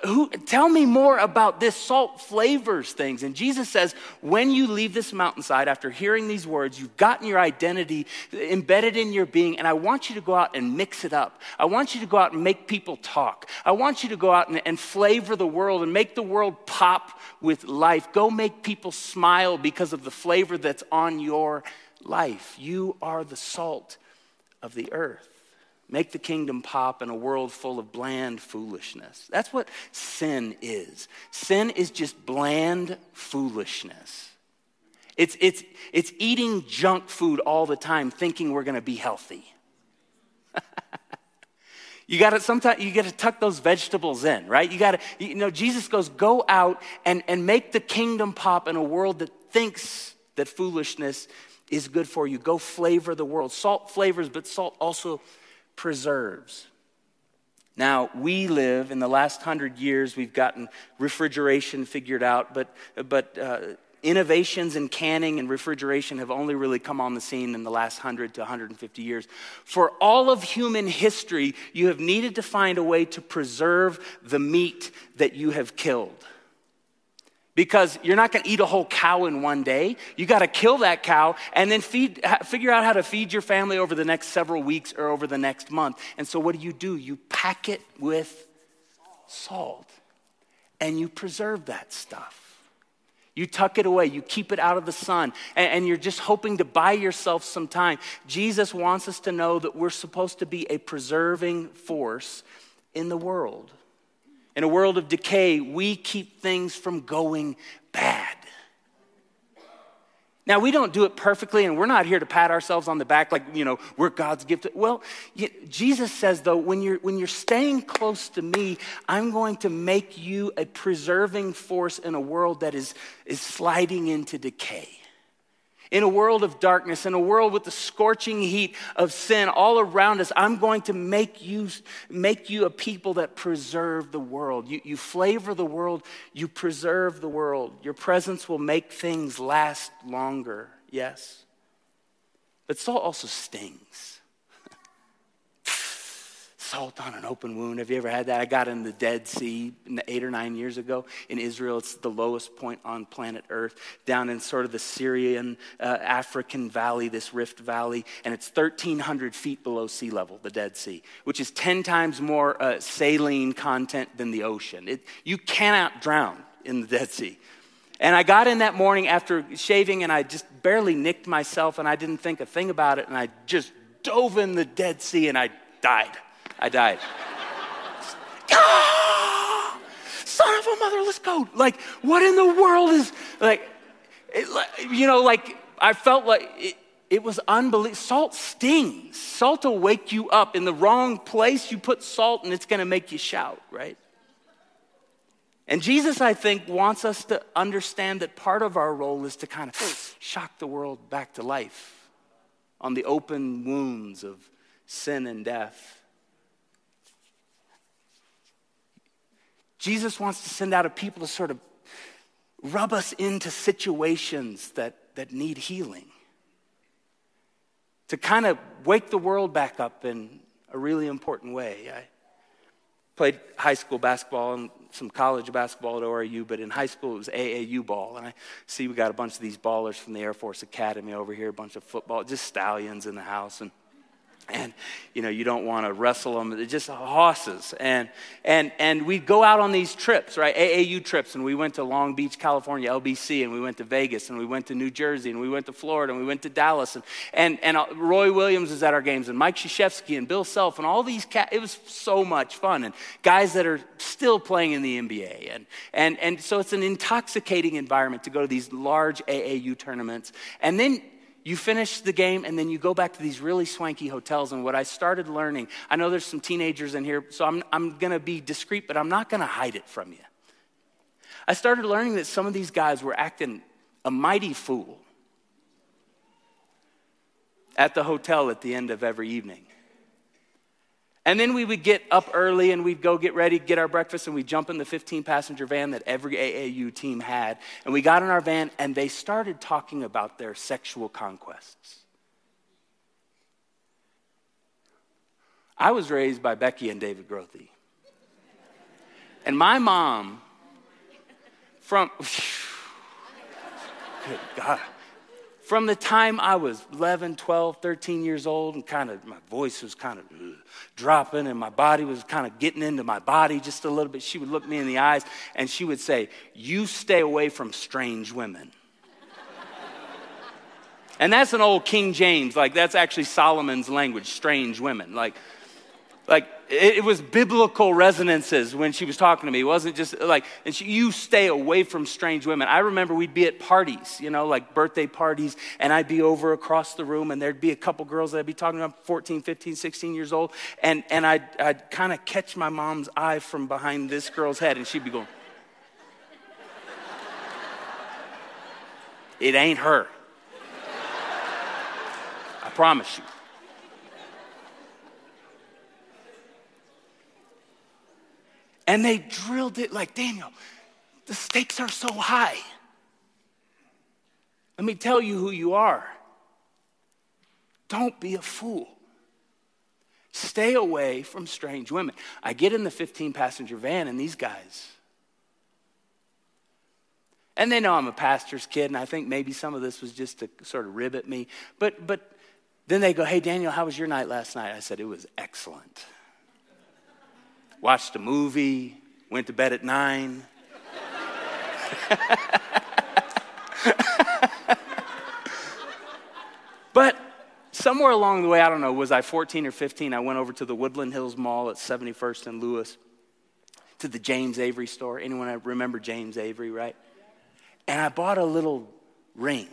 who, 0.03 0.29
tell 0.29 0.67
me 0.67 0.85
more 0.85 1.17
about 1.17 1.61
this 1.61 1.73
salt 1.73 2.19
flavors 2.19 2.91
things. 2.91 3.23
And 3.23 3.33
Jesus 3.33 3.69
says, 3.69 3.95
when 4.19 4.51
you 4.51 4.67
leave 4.67 4.93
this 4.93 5.13
mountainside 5.13 5.69
after 5.69 5.89
hearing 5.89 6.27
these 6.27 6.45
words, 6.45 6.77
you've 6.77 6.97
gotten 6.97 7.25
your 7.25 7.39
identity 7.39 8.05
embedded 8.33 8.97
in 8.97 9.13
your 9.13 9.25
being. 9.25 9.57
And 9.57 9.65
I 9.65 9.71
want 9.71 10.09
you 10.09 10.15
to 10.15 10.21
go 10.21 10.35
out 10.35 10.53
and 10.53 10.75
mix 10.75 11.05
it 11.05 11.13
up. 11.13 11.39
I 11.57 11.63
want 11.63 11.95
you 11.95 12.01
to 12.01 12.07
go 12.07 12.17
out 12.17 12.33
and 12.33 12.43
make 12.43 12.67
people 12.67 12.97
talk. 12.97 13.49
I 13.63 13.71
want 13.71 14.03
you 14.03 14.09
to 14.09 14.17
go 14.17 14.33
out 14.33 14.49
and, 14.49 14.61
and 14.65 14.77
flavor 14.77 15.37
the 15.37 15.47
world 15.47 15.81
and 15.81 15.93
make 15.93 16.13
the 16.13 16.23
world 16.23 16.65
pop 16.65 17.17
with 17.39 17.63
life. 17.63 18.11
Go 18.11 18.29
make 18.29 18.63
people 18.63 18.91
smile 18.91 19.57
because 19.57 19.93
of 19.93 20.03
the 20.03 20.11
flavor 20.11 20.57
that's 20.57 20.83
on 20.91 21.21
your 21.21 21.63
life. 22.03 22.57
You 22.59 22.97
are 23.01 23.23
the 23.23 23.37
salt 23.37 23.95
of 24.61 24.75
the 24.75 24.91
earth. 24.91 25.36
Make 25.89 26.11
the 26.11 26.19
kingdom 26.19 26.61
pop 26.61 27.01
in 27.01 27.09
a 27.09 27.15
world 27.15 27.51
full 27.51 27.79
of 27.79 27.93
bland 27.93 28.41
foolishness. 28.41 29.25
That's 29.29 29.53
what 29.53 29.69
sin 29.93 30.55
is. 30.61 31.07
Sin 31.31 31.69
is 31.69 31.91
just 31.91 32.25
bland 32.25 32.97
foolishness. 33.13 34.31
It's, 35.15 35.37
it's, 35.39 35.63
it's 35.93 36.11
eating 36.19 36.65
junk 36.67 37.09
food 37.09 37.39
all 37.39 37.65
the 37.65 37.77
time, 37.77 38.11
thinking 38.11 38.51
we're 38.51 38.63
going 38.63 38.75
to 38.75 38.81
be 38.81 38.95
healthy. 38.95 39.45
you 42.07 42.19
got 42.19 42.31
to 42.31 42.39
sometimes 42.41 42.83
you 42.83 42.91
got 42.91 43.05
to 43.05 43.11
tuck 43.11 43.39
those 43.39 43.59
vegetables 43.59 44.25
in, 44.25 44.47
right? 44.47 44.69
You 44.71 44.77
got 44.77 44.91
to 44.91 44.99
you 45.19 45.35
know 45.35 45.49
Jesus 45.49 45.87
goes 45.87 46.09
go 46.09 46.43
out 46.47 46.81
and 47.05 47.23
and 47.27 47.45
make 47.45 47.71
the 47.71 47.79
kingdom 47.79 48.33
pop 48.33 48.67
in 48.67 48.75
a 48.75 48.83
world 48.83 49.19
that 49.19 49.31
thinks 49.51 50.15
that 50.35 50.47
foolishness 50.47 51.27
is 51.69 51.87
good 51.87 52.07
for 52.07 52.27
you. 52.27 52.37
Go 52.37 52.57
flavor 52.57 53.13
the 53.13 53.25
world. 53.25 53.51
Salt 53.51 53.91
flavors, 53.91 54.29
but 54.29 54.47
salt 54.47 54.75
also 54.79 55.21
preserves. 55.77 56.67
Now, 57.77 58.09
we 58.15 58.47
live 58.47 58.91
in 58.91 58.99
the 58.99 59.07
last 59.07 59.43
hundred 59.43 59.77
years, 59.77 60.17
we've 60.17 60.33
gotten 60.33 60.67
refrigeration 60.99 61.85
figured 61.85 62.23
out, 62.23 62.53
but, 62.53 62.75
but 63.07 63.37
uh, 63.37 63.59
innovations 64.01 64.75
in 64.75 64.89
canning 64.89 65.37
and 65.37 65.47
refrigeration 65.47 66.17
have 66.17 66.31
only 66.31 66.55
really 66.55 66.79
come 66.79 66.99
on 66.99 67.13
the 67.13 67.21
scene 67.21 67.53
in 67.53 67.63
the 67.63 67.69
last 67.69 67.99
100 67.99 68.33
to 68.33 68.41
150 68.41 69.01
years. 69.01 69.27
For 69.63 69.91
all 70.01 70.31
of 70.31 70.41
human 70.41 70.87
history, 70.87 71.53
you 71.71 71.87
have 71.87 71.99
needed 71.99 72.35
to 72.35 72.41
find 72.41 72.79
a 72.79 72.83
way 72.83 73.05
to 73.05 73.21
preserve 73.21 74.19
the 74.23 74.39
meat 74.39 74.91
that 75.17 75.35
you 75.35 75.51
have 75.51 75.75
killed 75.75 76.25
because 77.57 77.97
you're 78.03 78.15
not 78.15 78.31
going 78.31 78.43
to 78.43 78.49
eat 78.49 78.59
a 78.59 78.67
whole 78.67 78.85
cow 78.85 79.25
in 79.25 79.41
one 79.41 79.63
day. 79.63 79.97
You 80.15 80.27
got 80.27 80.39
to 80.39 80.47
kill 80.47 80.77
that 80.77 81.01
cow 81.01 81.35
and 81.53 81.71
then 81.71 81.81
feed, 81.81 82.23
figure 82.45 82.69
out 82.69 82.83
how 82.83 82.93
to 82.93 83.01
feed 83.01 83.33
your 83.33 83.41
family 83.41 83.79
over 83.79 83.95
the 83.95 84.05
next 84.05 84.27
several 84.27 84.61
weeks 84.61 84.93
or 84.95 85.07
over 85.07 85.25
the 85.25 85.39
next 85.39 85.71
month. 85.71 85.99
And 86.19 86.27
so, 86.27 86.39
what 86.39 86.55
do 86.55 86.61
you 86.61 86.71
do? 86.71 86.95
You 86.95 87.15
pack 87.29 87.67
it 87.67 87.81
with 87.99 88.47
salt 89.25 89.89
and 90.79 90.99
you 90.99 91.09
preserve 91.09 91.65
that 91.65 91.91
stuff. 91.91 92.59
You 93.33 93.47
tuck 93.47 93.79
it 93.79 93.87
away, 93.87 94.05
you 94.05 94.21
keep 94.21 94.51
it 94.51 94.59
out 94.59 94.77
of 94.77 94.85
the 94.85 94.91
sun, 94.91 95.33
and, 95.55 95.71
and, 95.71 95.87
you're 95.87 95.97
just 95.97 96.19
hoping 96.19 96.57
to 96.57 96.65
buy 96.65 96.91
yourself 96.91 97.43
some 97.43 97.67
time. 97.67 97.97
Jesus 98.27 98.73
wants 98.73 99.07
us 99.07 99.19
to 99.21 99.31
know 99.31 99.57
that 99.59 99.75
we're 99.75 99.89
supposed 99.91 100.39
to 100.39 100.45
be 100.45 100.69
a 100.71 100.77
preserving 100.77 101.69
force 101.69 102.43
in 102.95 103.09
the 103.09 103.17
world. 103.17 103.71
In 104.57 104.63
a 104.63 104.67
world 104.67 104.97
of 104.97 105.07
decay, 105.07 105.59
we 105.59 105.95
keep 105.95 106.41
things 106.41 106.75
from 106.75 107.01
going 107.01 107.57
bad. 107.91 108.35
Now, 110.47 110.57
we 110.57 110.71
don't 110.71 110.91
do 110.91 111.03
it 111.03 111.15
perfectly, 111.15 111.65
and 111.65 111.77
we're 111.77 111.85
not 111.85 112.07
here 112.07 112.17
to 112.17 112.25
pat 112.25 112.49
ourselves 112.49 112.87
on 112.87 112.97
the 112.97 113.05
back 113.05 113.31
like, 113.31 113.43
you 113.53 113.63
know, 113.63 113.77
we're 113.97 114.09
God's 114.09 114.45
gift. 114.45 114.65
Well, 114.73 115.03
Jesus 115.69 116.11
says, 116.11 116.41
though, 116.41 116.57
when 116.57 116.81
you're, 116.81 116.97
when 116.99 117.19
you're 117.19 117.27
staying 117.27 117.83
close 117.83 118.29
to 118.29 118.41
me, 118.41 118.79
I'm 119.07 119.29
going 119.29 119.57
to 119.57 119.69
make 119.69 120.17
you 120.17 120.51
a 120.57 120.65
preserving 120.65 121.53
force 121.53 121.99
in 121.99 122.15
a 122.15 122.19
world 122.19 122.61
that 122.61 122.73
is, 122.73 122.95
is 123.27 123.39
sliding 123.39 124.07
into 124.07 124.39
decay. 124.39 124.89
In 125.89 126.03
a 126.03 126.07
world 126.07 126.43
of 126.43 126.59
darkness, 126.59 127.05
in 127.05 127.13
a 127.13 127.19
world 127.19 127.53
with 127.53 127.63
the 127.63 127.71
scorching 127.71 128.41
heat 128.41 128.75
of 128.95 129.13
sin 129.13 129.47
all 129.47 129.79
around 129.79 130.19
us, 130.19 130.31
I'm 130.35 130.57
going 130.57 130.81
to 130.83 130.93
make 130.93 131.45
you, 131.45 131.69
make 132.09 132.49
you 132.49 132.65
a 132.65 132.69
people 132.69 133.15
that 133.15 133.35
preserve 133.35 134.11
the 134.11 134.19
world. 134.19 134.67
You, 134.67 134.81
you 134.83 134.97
flavor 134.97 135.53
the 135.53 135.65
world, 135.65 136.03
you 136.33 136.47
preserve 136.47 137.21
the 137.21 137.29
world. 137.29 137.73
Your 137.83 137.93
presence 137.93 138.49
will 138.49 138.59
make 138.59 138.91
things 138.91 139.39
last 139.39 139.91
longer, 140.05 140.69
yes. 140.89 141.45
But 142.67 142.77
salt 142.77 143.03
also 143.03 143.27
stings 143.27 144.16
salt 146.67 146.99
on 146.99 147.13
an 147.13 147.23
open 147.23 147.55
wound. 147.55 147.79
Have 147.79 147.89
you 147.89 147.95
ever 147.95 148.09
had 148.09 148.25
that? 148.25 148.41
I 148.41 148.45
got 148.45 148.67
in 148.67 148.83
the 148.83 148.91
Dead 148.91 149.25
Sea 149.25 149.73
eight 150.09 150.21
or 150.21 150.29
nine 150.29 150.53
years 150.55 150.77
ago 150.77 151.05
in 151.29 151.39
Israel. 151.39 151.77
It's 151.77 151.95
the 151.95 152.09
lowest 152.09 152.57
point 152.57 152.81
on 152.83 153.05
planet 153.05 153.45
Earth, 153.49 153.75
down 154.05 154.29
in 154.29 154.41
sort 154.41 154.65
of 154.65 154.73
the 154.73 154.79
Syrian 154.79 155.57
uh, 155.79 155.97
African 156.01 156.69
valley, 156.69 157.07
this 157.07 157.33
Rift 157.33 157.59
Valley, 157.59 158.05
and 158.25 158.33
it's 158.33 158.51
1,300 158.53 159.33
feet 159.33 159.63
below 159.63 159.87
sea 159.87 160.09
level, 160.09 160.39
the 160.43 160.49
Dead 160.49 160.75
Sea, 160.75 161.03
which 161.23 161.39
is 161.39 161.51
10 161.51 161.83
times 161.83 162.19
more 162.19 162.61
uh, 162.61 162.81
saline 162.81 163.53
content 163.53 164.09
than 164.17 164.31
the 164.31 164.43
ocean. 164.43 164.89
It, 164.89 165.05
you 165.23 165.37
cannot 165.37 166.01
drown 166.01 166.43
in 166.65 166.81
the 166.81 166.87
Dead 166.87 167.09
Sea. 167.09 167.39
And 168.01 168.13
I 168.13 168.23
got 168.23 168.47
in 168.47 168.57
that 168.57 168.75
morning 168.75 169.07
after 169.07 169.45
shaving, 169.55 170.03
and 170.03 170.11
I 170.11 170.23
just 170.23 170.45
barely 170.61 170.95
nicked 170.95 171.27
myself, 171.27 171.79
and 171.79 171.87
I 171.87 171.95
didn't 171.95 172.17
think 172.17 172.41
a 172.41 172.45
thing 172.45 172.69
about 172.69 172.99
it, 172.99 173.07
and 173.07 173.17
I 173.17 173.29
just 173.45 173.71
dove 174.03 174.37
in 174.37 174.53
the 174.53 174.65
Dead 174.65 175.01
Sea, 175.01 175.29
and 175.29 175.37
I 175.37 175.49
died. 175.81 176.11
I 176.59 176.69
died. 176.69 176.99
ah, 178.51 179.79
son 180.25 180.59
of 180.59 180.65
a 180.65 180.75
mother, 180.79 181.01
let's 181.01 181.19
go. 181.19 181.47
Like, 181.53 181.79
what 182.01 182.23
in 182.23 182.35
the 182.35 182.61
world 182.61 182.91
is, 182.91 183.11
like, 183.39 183.61
it, 184.29 184.91
you 184.91 185.07
know, 185.07 185.21
like, 185.21 185.57
I 185.79 185.93
felt 185.93 186.25
like 186.25 186.49
it, 186.57 186.77
it 187.09 187.23
was 187.23 187.39
unbelievable. 187.47 187.95
Salt 187.95 188.33
stings. 188.33 189.17
Salt 189.17 189.63
will 189.63 189.79
wake 189.79 190.11
you 190.11 190.29
up. 190.29 190.55
In 190.55 190.65
the 190.65 190.73
wrong 190.73 191.17
place, 191.17 191.71
you 191.71 191.77
put 191.77 192.03
salt 192.03 192.43
and 192.43 192.53
it's 192.53 192.65
going 192.65 192.79
to 192.79 192.85
make 192.85 193.11
you 193.11 193.17
shout, 193.17 193.61
right? 193.71 193.97
And 195.67 195.81
Jesus, 195.81 196.21
I 196.21 196.33
think, 196.33 196.67
wants 196.67 197.03
us 197.03 197.25
to 197.25 197.41
understand 197.55 198.21
that 198.21 198.35
part 198.35 198.61
of 198.61 198.77
our 198.77 198.93
role 198.93 199.25
is 199.25 199.35
to 199.37 199.47
kind 199.47 199.69
of 199.69 200.15
shock 200.19 200.59
the 200.59 200.67
world 200.67 201.09
back 201.09 201.33
to 201.33 201.43
life 201.43 202.09
on 202.79 202.93
the 202.93 203.03
open 203.05 203.65
wounds 203.65 204.23
of 204.23 204.49
sin 204.85 205.27
and 205.27 205.43
death. 205.43 205.96
Jesus 209.77 210.19
wants 210.19 210.43
to 210.43 210.49
send 210.49 210.73
out 210.73 210.85
a 210.85 210.89
people 210.89 211.21
to 211.21 211.27
sort 211.27 211.51
of 211.51 211.59
rub 212.63 212.93
us 212.93 213.13
into 213.13 213.51
situations 213.51 214.71
that, 214.71 214.95
that 215.15 215.31
need 215.31 215.57
healing, 215.57 216.05
to 218.07 218.17
kind 218.17 218.45
of 218.45 218.57
wake 218.85 219.09
the 219.09 219.17
world 219.17 219.53
back 219.53 219.79
up 219.79 220.05
in 220.05 220.39
a 220.71 220.77
really 220.77 221.07
important 221.07 221.53
way. 221.53 221.91
I 221.93 222.03
played 223.15 223.39
high 223.55 223.73
school 223.73 223.99
basketball 223.99 224.53
and 224.53 224.69
some 224.91 225.09
college 225.09 225.51
basketball 225.51 225.97
at 225.97 226.03
ORU, 226.03 226.47
but 226.47 226.59
in 226.59 226.69
high 226.69 226.85
school 226.85 227.15
it 227.15 227.17
was 227.17 227.29
AAU 227.29 227.85
ball. 227.85 228.17
And 228.17 228.27
I 228.27 228.33
see 228.65 228.87
we 228.87 228.93
got 228.93 229.11
a 229.11 229.13
bunch 229.13 229.33
of 229.33 229.39
these 229.39 229.57
ballers 229.57 229.95
from 229.95 230.13
the 230.13 230.21
Air 230.21 230.33
Force 230.33 230.63
Academy 230.63 231.13
over 231.13 231.33
here, 231.33 231.49
a 231.49 231.53
bunch 231.53 231.75
of 231.75 231.83
football, 231.83 232.23
just 232.23 232.45
stallions 232.45 233.05
in 233.05 233.15
the 233.15 233.21
house. 233.21 233.61
And 233.61 233.71
and 234.49 234.73
you 235.13 235.21
know 235.21 235.29
you 235.29 235.43
don't 235.43 235.65
want 235.65 235.85
to 235.85 235.93
wrestle 235.93 236.35
them 236.37 236.49
they're 236.51 236.65
just 236.65 236.87
horses. 236.87 237.73
And 237.79 238.09
and 238.43 238.71
and 238.79 239.05
we'd 239.05 239.25
go 239.25 239.43
out 239.43 239.59
on 239.59 239.71
these 239.71 239.95
trips 239.95 240.37
right? 240.37 240.55
Aau 240.55 241.03
trips. 241.03 241.35
And 241.35 241.43
we 241.43 241.55
went 241.55 241.75
to 241.75 241.83
long 241.83 242.15
beach 242.15 242.39
california 242.39 242.89
lbc 242.89 243.43
and 243.43 243.51
we 243.51 243.59
went 243.59 243.77
to 243.77 243.83
vegas. 243.83 244.29
And 244.29 244.37
we 244.37 244.45
went 244.45 244.67
to 244.67 244.75
new 244.75 244.89
jersey. 244.89 245.31
And 245.31 245.39
we 245.39 245.49
went 245.49 245.65
to 245.65 245.73
florida. 245.73 246.13
And 246.13 246.21
we 246.21 246.27
went 246.27 246.41
to 246.43 246.49
dallas. 246.49 246.95
And 246.95 247.03
and, 247.33 247.59
and 247.63 247.77
uh, 247.77 247.85
roy 247.95 248.31
williams 248.31 248.71
is 248.71 248.83
at 248.83 248.93
our 248.93 249.01
games. 249.01 249.29
And 249.29 249.37
mike 249.37 249.55
Krzyzewski 249.55 250.17
and 250.17 250.27
bill 250.27 250.43
self 250.43 250.77
and 250.77 250.85
all 250.85 251.03
these 251.03 251.25
cats 251.25 251.49
it 251.51 251.59
was 251.59 251.79
so 251.85 252.23
much 252.23 252.55
fun. 252.55 252.83
And 252.83 252.93
guys 253.23 253.53
that 253.53 253.65
are 253.65 253.81
still 253.97 254.39
playing 254.39 254.71
in 254.73 254.81
the 254.81 254.99
nba 255.01 255.55
and 255.55 255.65
and 255.93 256.19
and 256.19 256.41
so 256.41 256.59
it's 256.59 256.73
an 256.73 256.83
intoxicating 256.83 257.75
environment 257.75 258.23
to 258.23 258.29
go 258.29 258.41
to 258.41 258.47
these 258.47 258.71
large 258.71 259.21
aau 259.27 259.77
tournaments. 259.77 260.31
And 260.61 260.79
then 260.79 261.01
you 261.47 261.55
finish 261.55 262.01
the 262.01 262.11
game 262.11 262.43
and 262.43 262.59
then 262.59 262.67
you 262.67 262.77
go 262.77 262.93
back 262.93 263.13
to 263.13 263.23
these 263.23 263.39
really 263.39 263.63
swanky 263.63 264.09
hotels. 264.09 264.51
And 264.51 264.65
what 264.65 264.75
I 264.75 264.83
started 264.83 265.29
learning, 265.29 265.69
I 265.89 265.95
know 265.95 266.09
there's 266.09 266.25
some 266.25 266.41
teenagers 266.41 266.93
in 266.93 267.05
here, 267.05 267.23
so 267.29 267.45
I'm, 267.45 267.63
I'm 267.71 267.97
going 267.97 268.11
to 268.11 268.19
be 268.19 268.41
discreet, 268.41 268.85
but 268.85 268.97
I'm 268.97 269.07
not 269.07 269.29
going 269.29 269.39
to 269.39 269.47
hide 269.47 269.75
it 269.75 269.87
from 269.87 270.11
you. 270.11 270.19
I 271.47 271.53
started 271.53 271.85
learning 271.85 272.15
that 272.15 272.27
some 272.27 272.47
of 272.47 272.51
these 272.51 272.69
guys 272.69 273.01
were 273.01 273.17
acting 273.17 273.61
a 274.03 274.11
mighty 274.11 274.51
fool 274.51 274.99
at 277.77 277.95
the 277.95 278.03
hotel 278.03 278.49
at 278.49 278.59
the 278.59 278.75
end 278.75 278.91
of 278.91 279.01
every 279.01 279.29
evening. 279.29 279.66
And 281.27 281.37
then 281.37 281.53
we 281.53 281.65
would 281.65 281.83
get 281.83 282.01
up 282.09 282.29
early 282.33 282.71
and 282.71 282.85
we'd 282.85 283.01
go 283.01 283.17
get 283.17 283.35
ready, 283.35 283.59
get 283.59 283.77
our 283.77 283.89
breakfast, 283.89 284.27
and 284.27 284.35
we'd 284.35 284.47
jump 284.47 284.69
in 284.69 284.77
the 284.77 284.85
15 284.85 285.25
passenger 285.25 285.65
van 285.65 285.91
that 285.91 286.03
every 286.05 286.37
AAU 286.37 286.95
team 286.95 287.19
had. 287.19 287.57
And 287.83 287.93
we 287.93 288.01
got 288.01 288.23
in 288.23 288.29
our 288.29 288.39
van 288.39 288.71
and 288.79 288.95
they 288.95 289.09
started 289.09 289.59
talking 289.59 290.03
about 290.03 290.37
their 290.37 290.55
sexual 290.55 291.09
conquests. 291.09 291.99
I 295.77 295.91
was 295.91 296.09
raised 296.09 296.41
by 296.41 296.55
Becky 296.55 296.89
and 296.89 297.01
David 297.01 297.27
Grothe. 297.27 297.67
And 299.45 299.57
my 299.57 299.79
mom, 299.79 300.41
from, 301.81 302.09
good 304.29 304.39
God. 304.55 304.79
From 305.67 305.85
the 305.85 305.97
time 305.97 306.39
I 306.39 306.55
was 306.55 306.81
11, 306.93 307.35
12, 307.35 307.81
13 307.81 308.23
years 308.23 308.47
old, 308.47 308.75
and 308.75 308.87
kind 308.87 309.09
of 309.09 309.25
my 309.25 309.35
voice 309.49 309.83
was 309.83 309.95
kind 309.95 310.17
of 310.17 310.23
uh, 310.31 310.53
dropping, 310.95 311.45
and 311.45 311.59
my 311.59 311.69
body 311.69 312.05
was 312.05 312.23
kind 312.23 312.47
of 312.47 312.57
getting 312.57 312.81
into 312.81 313.03
my 313.03 313.19
body 313.19 313.59
just 313.59 313.83
a 313.83 313.89
little 313.89 314.09
bit, 314.09 314.23
she 314.23 314.37
would 314.37 314.47
look 314.47 314.65
me 314.65 314.77
in 314.77 314.87
the 314.87 314.99
eyes 314.99 315.25
and 315.55 315.69
she 315.69 315.83
would 315.83 315.99
say, 315.99 316.29
You 316.53 316.85
stay 316.85 317.19
away 317.19 317.49
from 317.49 317.73
strange 317.73 318.31
women. 318.31 318.71
and 321.19 321.33
that's 321.33 321.51
an 321.51 321.59
old 321.59 321.83
King 321.83 322.13
James, 322.13 322.55
like 322.55 322.73
that's 322.73 322.95
actually 322.95 323.25
Solomon's 323.25 323.89
language, 323.89 324.27
strange 324.27 324.79
women. 324.79 325.15
Like, 325.15 325.35
like 326.29 326.47
it, 326.69 326.97
it, 326.97 327.03
was 327.03 327.21
biblical 327.21 327.93
resonances 327.93 328.75
when 328.75 328.91
she 328.91 329.05
was 329.05 329.17
talking 329.17 329.47
to 329.47 329.51
me. 329.51 329.61
It 329.61 329.63
wasn't 329.63 329.95
just 329.95 330.19
like, 330.19 330.45
and 330.65 330.75
she, 330.75 330.85
you 330.85 331.11
stay 331.11 331.47
away 331.47 331.83
from 331.83 332.05
strange 332.05 332.45
women. 332.45 332.67
I 332.67 332.79
remember 332.79 333.13
we'd 333.13 333.33
be 333.33 333.45
at 333.45 333.59
parties, 333.59 334.19
you 334.19 334.29
know, 334.29 334.47
like 334.47 334.73
birthday 334.73 335.07
parties, 335.07 335.55
and 335.79 335.93
I'd 335.93 336.07
be 336.07 336.21
over 336.21 336.53
across 336.53 336.95
the 336.95 337.05
room, 337.05 337.31
and 337.31 337.41
there'd 337.41 337.61
be 337.61 337.71
a 337.71 337.75
couple 337.75 338.05
girls 338.05 338.31
that 338.31 338.39
I'd 338.39 338.45
be 338.45 338.53
talking 338.53 338.79
about 338.79 339.05
14, 339.05 339.41
15, 339.41 339.75
16 339.75 340.13
years 340.13 340.33
old, 340.33 340.51
and, 340.83 341.03
and 341.09 341.25
I'd, 341.25 341.43
I'd 341.59 341.91
kind 341.91 342.13
of 342.13 342.23
catch 342.25 342.57
my 342.57 342.69
mom's 342.69 343.09
eye 343.15 343.39
from 343.39 343.67
behind 343.67 344.09
this 344.09 344.29
girl's 344.29 344.59
head, 344.59 344.77
and 344.77 344.85
she'd 344.85 345.03
be 345.03 345.11
going, 345.11 345.27
It 349.39 349.55
ain't 349.55 349.79
her. 349.79 350.07
I 352.63 352.69
promise 352.69 353.17
you. 353.17 353.23
And 358.87 359.03
they 359.03 359.17
drilled 359.17 359.77
it 359.77 359.91
like, 359.91 360.15
Daniel, 360.15 360.49
the 361.25 361.33
stakes 361.33 361.79
are 361.81 361.89
so 361.89 362.11
high. 362.13 362.57
Let 364.77 364.85
me 364.85 364.95
tell 364.95 365.21
you 365.21 365.37
who 365.37 365.51
you 365.51 365.73
are. 365.73 366.07
Don't 367.89 368.17
be 368.19 368.35
a 368.35 368.41
fool. 368.41 368.87
Stay 370.31 370.73
away 370.73 371.23
from 371.23 371.47
strange 371.47 371.91
women. 371.91 372.15
I 372.41 372.53
get 372.53 372.71
in 372.71 372.83
the 372.83 372.91
15 372.91 373.33
passenger 373.33 373.75
van, 373.75 374.07
and 374.07 374.19
these 374.19 374.35
guys, 374.35 374.87
and 377.57 377.71
they 377.71 377.79
know 377.79 377.93
I'm 377.93 378.07
a 378.07 378.11
pastor's 378.11 378.67
kid, 378.67 378.85
and 378.85 378.97
I 378.97 379.05
think 379.05 379.27
maybe 379.27 379.51
some 379.51 379.73
of 379.73 379.81
this 379.81 379.99
was 380.01 380.13
just 380.13 380.39
to 380.39 380.49
sort 380.63 380.85
of 380.85 380.95
rib 380.95 381.15
at 381.15 381.27
me. 381.27 381.47
But, 381.79 382.05
but 382.05 382.31
then 382.85 383.01
they 383.01 383.13
go, 383.13 383.25
Hey, 383.25 383.39
Daniel, 383.39 383.71
how 383.71 383.85
was 383.85 383.97
your 383.97 384.07
night 384.07 384.27
last 384.27 384.55
night? 384.55 384.75
I 384.75 384.79
said, 384.79 384.99
It 384.99 385.05
was 385.05 385.25
excellent 385.37 386.05
watched 387.81 388.15
a 388.15 388.19
movie, 388.19 388.97
went 389.29 389.47
to 389.47 389.53
bed 389.53 389.73
at 389.73 389.83
nine. 389.83 390.43
but 396.93 397.17
somewhere 397.71 398.11
along 398.11 398.43
the 398.43 398.47
way, 398.47 398.61
I 398.61 398.69
don't 398.69 398.81
know, 398.81 398.93
was 398.93 399.11
I 399.11 399.21
14 399.21 399.65
or 399.67 399.71
15? 399.71 400.13
I 400.13 400.19
went 400.19 400.39
over 400.39 400.53
to 400.53 400.65
the 400.65 400.75
Woodland 400.75 401.13
Hills 401.13 401.37
Mall 401.37 401.69
at 401.69 401.77
71st 401.77 402.47
and 402.47 402.61
Lewis 402.61 402.97
to 403.99 404.07
the 404.07 404.19
James 404.19 404.59
Avery 404.59 404.87
store. 404.87 405.19
Anyone 405.19 405.61
remember 405.63 405.99
James 405.99 406.37
Avery, 406.37 406.71
right? 406.71 406.95
And 407.87 408.01
I 408.01 408.09
bought 408.09 408.37
a 408.37 408.45
little 408.45 408.91
ring 409.35 409.69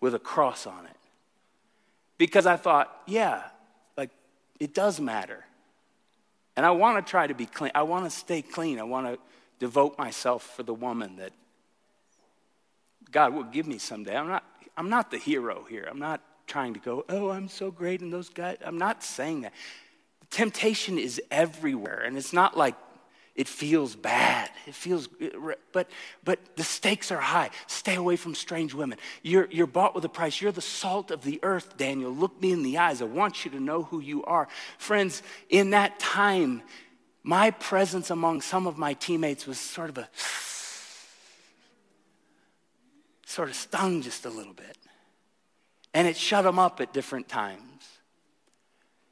with 0.00 0.14
a 0.14 0.18
cross 0.18 0.66
on 0.66 0.86
it 0.86 0.96
because 2.18 2.46
I 2.46 2.56
thought, 2.56 2.94
yeah, 3.06 3.42
like 3.96 4.10
it 4.58 4.74
does 4.74 5.00
matter. 5.00 5.44
And 6.56 6.64
I 6.64 6.70
want 6.70 7.04
to 7.04 7.10
try 7.10 7.26
to 7.26 7.34
be 7.34 7.46
clean. 7.46 7.72
I 7.74 7.82
want 7.82 8.04
to 8.04 8.10
stay 8.10 8.42
clean. 8.42 8.78
I 8.78 8.84
want 8.84 9.06
to 9.06 9.18
devote 9.58 9.98
myself 9.98 10.42
for 10.56 10.62
the 10.62 10.74
woman 10.74 11.16
that 11.16 11.32
God 13.10 13.34
will 13.34 13.44
give 13.44 13.66
me 13.66 13.78
someday. 13.78 14.16
I'm 14.16 14.28
not, 14.28 14.44
I'm 14.76 14.90
not 14.90 15.10
the 15.10 15.18
hero 15.18 15.66
here. 15.68 15.86
I'm 15.90 15.98
not 15.98 16.20
trying 16.46 16.74
to 16.74 16.80
go, 16.80 17.04
oh, 17.08 17.30
I'm 17.30 17.48
so 17.48 17.70
great 17.70 18.00
and 18.00 18.12
those 18.12 18.28
guys. 18.28 18.58
I'm 18.64 18.78
not 18.78 19.02
saying 19.02 19.42
that. 19.42 19.52
The 20.20 20.26
Temptation 20.26 20.98
is 20.98 21.20
everywhere. 21.30 22.02
And 22.04 22.16
it's 22.16 22.32
not 22.32 22.56
like 22.56 22.74
it 23.34 23.48
feels 23.48 23.96
bad. 23.96 24.48
It 24.66 24.74
feels, 24.74 25.08
but, 25.72 25.90
but 26.22 26.38
the 26.54 26.62
stakes 26.62 27.10
are 27.10 27.18
high. 27.18 27.50
Stay 27.66 27.96
away 27.96 28.14
from 28.14 28.36
strange 28.36 28.74
women. 28.74 28.98
You're, 29.22 29.48
you're 29.50 29.66
bought 29.66 29.94
with 29.94 30.04
a 30.04 30.08
price. 30.08 30.40
You're 30.40 30.52
the 30.52 30.60
salt 30.60 31.10
of 31.10 31.24
the 31.24 31.40
earth, 31.42 31.76
Daniel. 31.76 32.12
Look 32.12 32.40
me 32.40 32.52
in 32.52 32.62
the 32.62 32.78
eyes. 32.78 33.02
I 33.02 33.06
want 33.06 33.44
you 33.44 33.50
to 33.50 33.60
know 33.60 33.82
who 33.82 33.98
you 34.00 34.22
are. 34.24 34.46
Friends, 34.78 35.22
in 35.48 35.70
that 35.70 35.98
time, 35.98 36.62
my 37.24 37.50
presence 37.50 38.10
among 38.10 38.40
some 38.40 38.68
of 38.68 38.78
my 38.78 38.94
teammates 38.94 39.46
was 39.46 39.58
sort 39.58 39.90
of 39.90 39.98
a, 39.98 40.08
sort 43.26 43.48
of 43.48 43.56
stung 43.56 44.00
just 44.02 44.26
a 44.26 44.30
little 44.30 44.54
bit. 44.54 44.78
And 45.92 46.06
it 46.06 46.16
shut 46.16 46.44
them 46.44 46.60
up 46.60 46.80
at 46.80 46.92
different 46.92 47.28
times. 47.28 47.60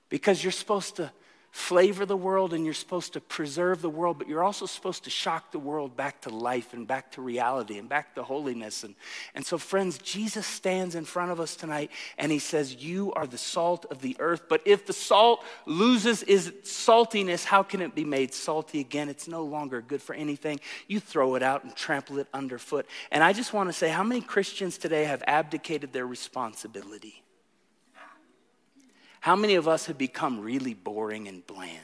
Because 0.08 0.44
you're 0.44 0.52
supposed 0.52 0.96
to 0.96 1.10
flavor 1.52 2.06
the 2.06 2.16
world 2.16 2.54
and 2.54 2.64
you're 2.64 2.72
supposed 2.72 3.12
to 3.12 3.20
preserve 3.20 3.82
the 3.82 3.90
world, 3.90 4.16
but 4.16 4.26
you're 4.26 4.42
also 4.42 4.64
supposed 4.64 5.04
to 5.04 5.10
shock 5.10 5.52
the 5.52 5.58
world 5.58 5.94
back 5.94 6.22
to 6.22 6.30
life 6.30 6.72
and 6.72 6.88
back 6.88 7.12
to 7.12 7.20
reality 7.20 7.76
and 7.76 7.90
back 7.90 8.14
to 8.14 8.22
holiness. 8.22 8.84
And, 8.84 8.94
and 9.34 9.44
so, 9.44 9.58
friends, 9.58 9.98
Jesus 9.98 10.46
stands 10.46 10.94
in 10.94 11.04
front 11.04 11.30
of 11.30 11.40
us 11.40 11.54
tonight 11.54 11.90
and 12.16 12.32
he 12.32 12.38
says, 12.38 12.82
You 12.82 13.12
are 13.12 13.26
the 13.26 13.36
salt 13.36 13.84
of 13.90 14.00
the 14.00 14.16
earth. 14.18 14.44
But 14.48 14.62
if 14.64 14.86
the 14.86 14.94
salt 14.94 15.44
loses 15.66 16.22
its 16.22 16.72
saltiness, 16.72 17.44
how 17.44 17.62
can 17.62 17.82
it 17.82 17.94
be 17.94 18.04
made 18.04 18.32
salty 18.32 18.80
again? 18.80 19.10
It's 19.10 19.28
no 19.28 19.44
longer 19.44 19.82
good 19.82 20.00
for 20.00 20.14
anything. 20.14 20.58
You 20.88 21.00
throw 21.00 21.34
it 21.34 21.42
out 21.42 21.64
and 21.64 21.76
trample 21.76 22.18
it 22.18 22.28
underfoot. 22.32 22.86
And 23.10 23.22
I 23.22 23.34
just 23.34 23.52
want 23.52 23.68
to 23.68 23.74
say, 23.74 23.90
how 23.90 24.02
many 24.02 24.22
Christians 24.22 24.78
today 24.78 25.04
have 25.04 25.22
abdicated 25.26 25.92
their 25.92 26.06
responsibility? 26.06 27.22
How 29.22 29.36
many 29.36 29.54
of 29.54 29.68
us 29.68 29.86
have 29.86 29.96
become 29.96 30.40
really 30.40 30.74
boring 30.74 31.28
and 31.28 31.46
bland? 31.46 31.78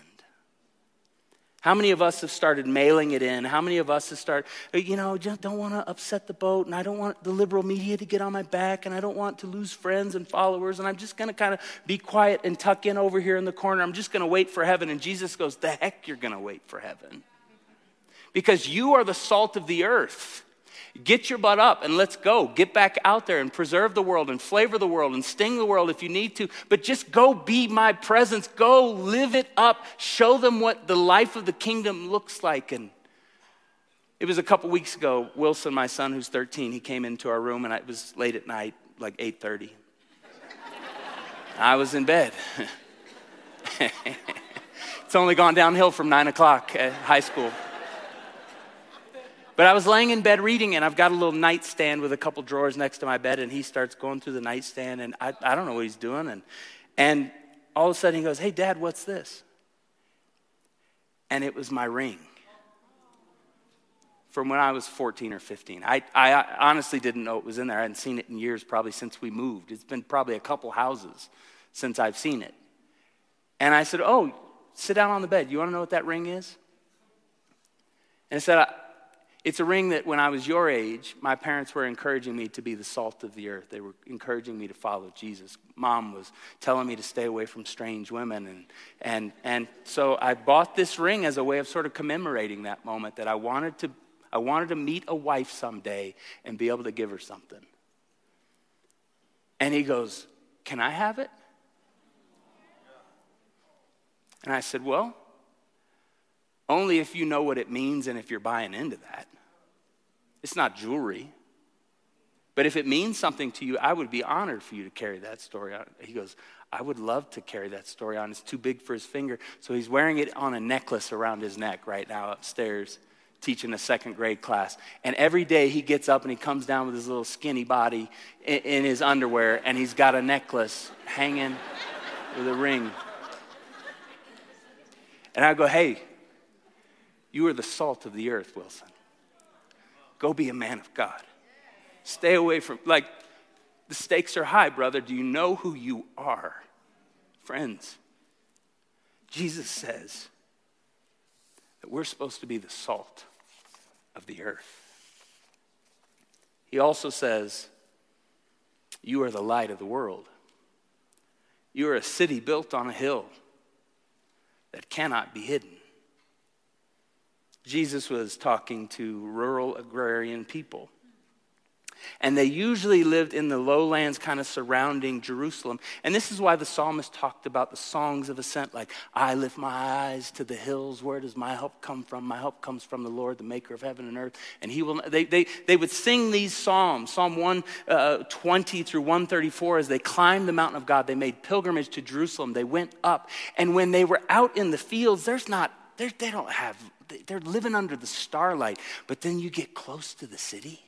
How 1.61 1.73
many 1.73 1.93
of 1.93 2.03
us 2.03 2.21
have 2.23 2.33
started 2.33 2.67
mailing 2.67 3.13
it 3.13 3.23
in? 3.23 3.45
How 3.45 3.61
many 3.61 3.79
of 3.79 3.91
us 3.91 4.11
have 4.11 4.19
started, 4.19 4.49
uh, 4.75 4.79
you 4.79 4.97
know, 4.97 5.17
just 5.17 5.41
don't 5.41 5.57
want 5.57 5.73
to 5.73 5.89
upset 5.89 6.27
the 6.27 6.35
boat 6.35 6.67
and 6.67 6.75
I 6.75 6.83
don't 6.83 6.99
want 6.99 7.23
the 7.23 7.31
liberal 7.31 7.63
media 7.63 7.97
to 7.97 8.05
get 8.05 8.21
on 8.21 8.33
my 8.33 8.43
back 8.43 8.87
and 8.87 8.95
I 8.95 8.99
don't 8.99 9.17
want 9.17 9.39
to 9.41 9.47
lose 9.47 9.73
friends 9.73 10.17
and 10.17 10.27
followers 10.27 10.81
and 10.81 10.89
I'm 10.89 10.97
just 10.97 11.17
going 11.17 11.29
to 11.29 11.35
kind 11.35 11.55
of 11.55 11.61
be 11.87 11.97
quiet 11.97 12.41
and 12.43 12.59
tuck 12.59 12.87
in 12.87 12.99
over 12.99 13.21
here 13.21 13.37
in 13.37 13.45
the 13.45 13.53
corner. 13.53 13.83
I'm 13.83 13.93
just 13.93 14.11
going 14.11 14.23
to 14.23 14.27
wait 14.27 14.51
for 14.51 14.65
heaven. 14.65 14.89
And 14.89 15.01
Jesus 15.01 15.37
goes, 15.37 15.55
The 15.55 15.71
heck 15.71 16.09
you're 16.09 16.17
going 16.17 16.35
to 16.35 16.41
wait 16.41 16.63
for 16.67 16.81
heaven? 16.81 17.23
Because 18.33 18.69
you 18.69 18.95
are 18.95 19.05
the 19.05 19.15
salt 19.15 19.57
of 19.57 19.69
the 19.69 19.85
earth. 19.85 20.45
Get 21.05 21.31
your 21.31 21.39
butt 21.39 21.59
up 21.59 21.85
and 21.85 21.97
let's 21.97 22.17
go. 22.17 22.49
Get 22.49 22.75
back 22.75 22.99
out 23.05 23.27
there 23.27 23.41
and 23.41 23.53
preserve 23.53 23.95
the 23.95 24.03
world 24.03 24.31
and 24.31 24.41
flavor 24.41 24.79
the 24.79 24.89
world 24.89 25.15
and 25.15 25.25
sting 25.25 25.57
the 25.57 25.65
world 25.65 25.91
if 25.91 26.03
you 26.03 26.09
need 26.09 26.37
to. 26.37 26.49
But 26.69 26.83
just 26.83 27.11
go 27.11 27.35
be 27.35 27.69
my 27.69 27.93
presence. 27.93 28.49
Go 28.49 28.91
live 28.91 29.35
it 29.35 29.49
up. 29.57 29.85
Show 29.97 30.39
them 30.39 30.61
what 30.61 30.89
the 30.89 30.97
life 30.97 31.37
of 31.37 31.47
the 31.47 31.53
kingdom 31.53 32.11
looks 32.11 32.43
like. 32.43 32.73
And 32.73 32.91
it 34.19 34.27
was 34.27 34.39
a 34.39 34.43
couple 34.43 34.71
weeks 34.71 34.97
ago, 34.97 35.31
Wilson, 35.37 35.73
my 35.73 35.87
son 35.87 36.13
who's 36.13 36.29
13, 36.29 36.73
he 36.73 36.81
came 36.81 37.05
into 37.05 37.29
our 37.29 37.41
room 37.41 37.65
and 37.65 37.73
it 37.73 37.87
was 37.87 38.13
late 38.17 38.35
at 38.35 38.47
night, 38.47 38.75
like 38.99 39.17
8:30. 39.19 39.71
I 41.59 41.77
was 41.77 41.95
in 41.95 42.05
bed. 42.05 42.33
it's 43.81 45.15
only 45.15 45.35
gone 45.35 45.55
downhill 45.55 45.91
from 45.91 46.09
nine 46.09 46.29
o'clock 46.29 46.75
at 46.77 46.93
high 46.93 47.21
school. 47.21 47.53
But 49.59 49.67
I 49.67 49.73
was 49.73 49.89
laying 49.89 50.11
in 50.11 50.21
bed 50.21 50.41
reading, 50.41 50.77
and 50.77 50.85
I've 50.85 50.95
got 50.95 51.11
a 51.11 51.15
little 51.15 51.33
nightstand 51.33 52.01
with 52.01 52.13
a 52.13 52.17
couple 52.17 52.45
drawers 52.45 52.77
next 52.77 52.99
to 52.99 53.07
my 53.07 53.19
bed, 53.19 53.41
and 53.41 53.51
he 53.51 53.63
starts 53.63 53.97
going 53.97 54.21
through 54.21 54.35
the 54.35 54.41
nightstand, 54.41 55.01
and 55.01 55.17
I, 55.21 55.35
I 55.43 55.57
don't 55.57 55.67
know 55.67 55.73
what 55.73 55.83
he's 55.83 55.97
doing. 55.97 56.29
And, 56.29 56.43
and 56.97 57.33
all 57.75 57.91
of 57.91 57.97
a 57.97 57.99
sudden 57.99 58.21
he 58.21 58.25
goes, 58.25 58.39
Hey, 58.39 58.53
Dad, 58.53 58.81
what's 58.81 59.03
this? 59.03 59.43
And 61.29 61.43
it 61.43 61.57
was 61.57 61.73
my 61.73 61.87
ring 61.87 62.21
from 64.31 64.49
when 64.49 64.61
I 64.61 64.71
was 64.71 64.87
14 64.87 65.33
or 65.33 65.41
15. 65.41 65.83
I, 65.85 66.05
I 66.15 66.45
honestly 66.61 67.01
didn't 67.01 67.25
know 67.25 67.39
it 67.39 67.45
was 67.45 67.59
in 67.59 67.67
there. 67.67 67.79
I 67.79 67.83
hadn't 67.83 67.97
seen 67.97 68.21
it 68.21 68.29
in 68.29 68.39
years, 68.39 68.63
probably 68.63 68.93
since 68.93 69.21
we 69.21 69.33
moved. 69.33 69.73
It's 69.73 69.83
been 69.83 70.05
probably 70.05 70.37
a 70.37 70.41
couple 70.41 70.71
houses 70.71 71.31
since 71.73 71.99
I've 71.99 72.17
seen 72.17 72.43
it. 72.43 72.55
And 73.59 73.75
I 73.75 73.83
said, 73.83 74.03
Oh, 74.03 74.33
sit 74.75 74.95
down 74.95 75.11
on 75.11 75.21
the 75.21 75.27
bed. 75.27 75.51
You 75.51 75.59
want 75.59 75.71
to 75.71 75.73
know 75.73 75.81
what 75.81 75.91
that 75.91 76.07
ring 76.07 76.27
is? 76.27 76.57
And 78.31 78.37
I 78.37 78.41
said, 78.41 78.65
it's 79.49 79.61
a 79.61 79.65
ring 79.65 79.89
that 79.89 80.07
when 80.07 80.21
I 80.21 80.29
was 80.29 80.47
your 80.47 80.69
age, 80.69 81.17
my 81.23 81.35
parents 81.35 81.75
were 81.75 81.87
encouraging 81.87 82.37
me 82.37 82.49
to 82.49 82.61
be 82.61 82.75
the 82.75 82.85
salt 82.85 83.25
of 83.25 83.35
the 83.35 83.49
earth. 83.49 83.71
They 83.71 83.81
were 83.81 83.95
encouraging 84.07 84.59
me 84.59 84.69
to 84.69 84.75
follow 84.75 85.11
Jesus. 85.15 85.57
Mom 85.75 86.13
was 86.13 86.31
telling 86.61 86.87
me 86.87 86.97
to 86.97 87.03
stay 87.03 87.25
away 87.25 87.47
from 87.47 87.65
strange 87.65 88.13
women. 88.13 88.47
And, 88.47 88.67
and, 89.01 89.33
and 89.45 89.69
so 89.85 90.19
I 90.21 90.35
bought 90.35 90.77
this 90.77 90.99
ring 90.99 91.25
as 91.25 91.39
a 91.39 91.45
way 91.45 91.61
of 91.61 91.67
sort 91.67 91.87
of 91.87 91.95
commemorating 91.95 92.65
that 92.65 92.85
moment 92.85 93.17
that 93.17 93.27
I 93.27 93.37
wanted 93.37 93.79
to, 93.79 93.91
I 94.31 94.37
wanted 94.37 94.69
to 94.69 94.77
meet 94.77 95.05
a 95.09 95.17
wife 95.17 95.51
someday 95.51 96.15
and 96.45 96.59
be 96.59 96.69
able 96.69 96.85
to 96.85 96.93
give 96.93 97.11
her 97.11 97.19
something. 97.19 97.65
And 99.61 99.73
he 99.73 99.83
goes, 99.83 100.27
Can 100.67 100.79
I 100.79 100.91
have 100.91 101.19
it? 101.19 101.31
And 104.45 104.53
I 104.53 104.61
said, 104.61 104.85
Well, 104.85 105.17
only 106.69 106.99
if 106.99 107.17
you 107.17 107.25
know 107.25 107.43
what 107.43 107.57
it 107.57 107.71
means 107.71 108.09
and 108.09 108.19
if 108.19 108.31
you're 108.31 108.41
buying 108.41 108.75
into 108.75 108.99
that. 108.99 109.27
It's 110.43 110.57
not 110.57 110.77
jewelry. 110.77 111.33
But 112.55 112.67
if 112.67 112.77
it 112.77 112.87
means 112.87 113.17
something 113.17 113.53
to 113.53 113.65
you, 113.65 113.79
I 113.79 113.93
would 113.93 114.11
be 114.11 114.25
honored 114.25 114.65
for 114.65 114.75
you 114.75 114.83
to 114.83 114.91
carry 114.91 115.21
that 115.21 115.41
story 115.41 115.75
on. 115.75 115.85
He 116.01 116.13
goes, 116.13 116.35
I 116.73 116.83
would 116.83 116.99
love 116.99 117.31
to 117.31 117.41
carry 117.41 117.69
that 117.69 117.87
story 117.87 118.17
on. 118.17 118.31
It's 118.31 118.41
too 118.41 118.59
big 118.59 118.83
for 118.83 118.95
his 118.95 119.05
finger. 119.05 119.39
So 119.61 119.75
he's 119.75 119.89
wearing 119.89 120.19
it 120.19 120.37
on 120.37 120.55
a 120.55 120.61
necklace 120.61 121.13
around 121.13 121.41
his 121.41 121.57
neck 121.57 121.87
right 121.87 122.09
now 122.09 122.33
upstairs, 122.33 122.99
teaching 123.41 123.73
a 123.73 123.79
second 123.79 124.17
grade 124.17 124.41
class. 124.41 124.77
And 125.05 125.15
every 125.15 125.45
day 125.45 125.69
he 125.69 125.83
gets 125.83 126.09
up 126.09 126.23
and 126.23 126.33
he 126.33 126.37
comes 126.37 126.67
down 126.67 126.87
with 126.87 126.97
his 126.97 127.07
little 127.07 127.25
skinny 127.25 127.63
body 127.63 128.11
in, 128.45 128.59
in 128.59 128.85
his 128.85 129.03
underwear, 129.03 129.63
and 129.65 129.79
he's 129.79 129.95
got 129.95 130.17
a 130.17 130.21
necklace 130.21 130.91
hanging 131.05 131.55
with 132.37 132.49
a 132.49 132.55
ring. 132.55 132.91
And 135.37 135.45
I 135.45 135.55
go, 135.55 135.69
hey, 135.69 136.03
you 137.31 137.47
are 137.47 137.53
the 137.53 137.63
salt 137.63 138.05
of 138.05 138.15
the 138.15 138.31
earth, 138.31 138.57
Wilson. 138.57 138.89
Go 140.19 140.35
be 140.35 140.49
a 140.49 140.55
man 140.55 140.81
of 140.81 140.93
God. 140.95 141.23
Stay 142.03 142.35
away 142.35 142.61
from, 142.61 142.79
like, 142.85 143.07
the 143.89 143.95
stakes 143.95 144.37
are 144.37 144.45
high, 144.45 144.69
brother. 144.69 145.01
Do 145.01 145.15
you 145.15 145.25
know 145.25 145.55
who 145.55 145.75
you 145.75 146.07
are? 146.17 146.55
Friends, 147.43 147.97
Jesus 149.31 149.69
says 149.69 150.29
that 151.81 151.91
we're 151.91 152.05
supposed 152.05 152.41
to 152.41 152.47
be 152.47 152.59
the 152.59 152.71
salt 152.71 153.25
of 154.15 154.27
the 154.27 154.43
earth. 154.43 154.83
He 156.67 156.79
also 156.79 157.09
says, 157.09 157.69
You 159.03 159.23
are 159.23 159.31
the 159.31 159.43
light 159.43 159.71
of 159.71 159.79
the 159.79 159.87
world. 159.87 160.29
You 161.73 161.89
are 161.89 161.95
a 161.95 162.03
city 162.03 162.41
built 162.41 162.75
on 162.75 162.89
a 162.89 162.93
hill 162.93 163.25
that 164.73 164.91
cannot 164.91 165.33
be 165.33 165.41
hidden. 165.41 165.78
Jesus 167.69 168.09
was 168.09 168.39
talking 168.39 168.89
to 168.89 169.21
rural 169.27 169.77
agrarian 169.77 170.45
people 170.45 170.89
and 172.21 172.37
they 172.37 172.45
usually 172.45 173.05
lived 173.05 173.35
in 173.35 173.49
the 173.49 173.59
lowlands 173.59 174.19
kind 174.19 174.41
of 174.41 174.47
surrounding 174.47 175.21
Jerusalem. 175.21 175.81
And 176.05 176.15
this 176.15 176.33
is 176.33 176.41
why 176.41 176.57
the 176.57 176.65
psalmist 176.65 177.13
talked 177.13 177.47
about 177.47 177.71
the 177.71 177.77
songs 177.77 178.29
of 178.29 178.39
ascent, 178.39 178.75
like, 178.75 178.91
I 179.15 179.35
lift 179.35 179.59
my 179.59 179.69
eyes 179.69 180.31
to 180.33 180.45
the 180.45 180.55
hills. 180.55 181.03
Where 181.03 181.21
does 181.21 181.37
my 181.37 181.55
help 181.55 181.81
come 181.81 182.03
from? 182.03 182.25
My 182.25 182.39
help 182.39 182.61
comes 182.61 182.85
from 182.85 183.03
the 183.03 183.11
Lord, 183.11 183.39
the 183.39 183.45
maker 183.45 183.75
of 183.75 183.83
heaven 183.83 184.09
and 184.09 184.19
earth. 184.19 184.37
And 184.63 184.71
he 184.71 184.83
will, 184.83 185.01
they, 185.07 185.25
they, 185.25 185.47
they 185.67 185.77
would 185.77 185.91
sing 185.91 186.31
these 186.31 186.55
psalms, 186.55 187.13
Psalm 187.13 187.37
120 187.37 188.81
uh, 188.81 188.85
through 188.85 189.01
134, 189.01 189.79
as 189.79 189.89
they 189.89 189.99
climbed 189.99 190.49
the 190.49 190.53
mountain 190.53 190.77
of 190.77 190.87
God. 190.87 191.07
They 191.07 191.15
made 191.15 191.43
pilgrimage 191.43 191.89
to 191.91 192.03
Jerusalem. 192.03 192.53
They 192.53 192.65
went 192.65 192.95
up. 193.05 193.29
And 193.57 193.75
when 193.75 193.91
they 193.91 194.05
were 194.05 194.23
out 194.29 194.57
in 194.57 194.71
the 194.71 194.79
fields, 194.79 195.25
there's 195.25 195.49
not, 195.49 195.73
they 195.99 196.31
don't 196.31 196.51
have, 196.51 196.77
they're 197.27 197.41
living 197.41 197.75
under 197.75 197.97
the 197.97 198.07
starlight. 198.07 198.79
But 199.07 199.21
then 199.21 199.39
you 199.39 199.51
get 199.51 199.75
close 199.75 200.15
to 200.15 200.27
the 200.27 200.39
city 200.39 200.81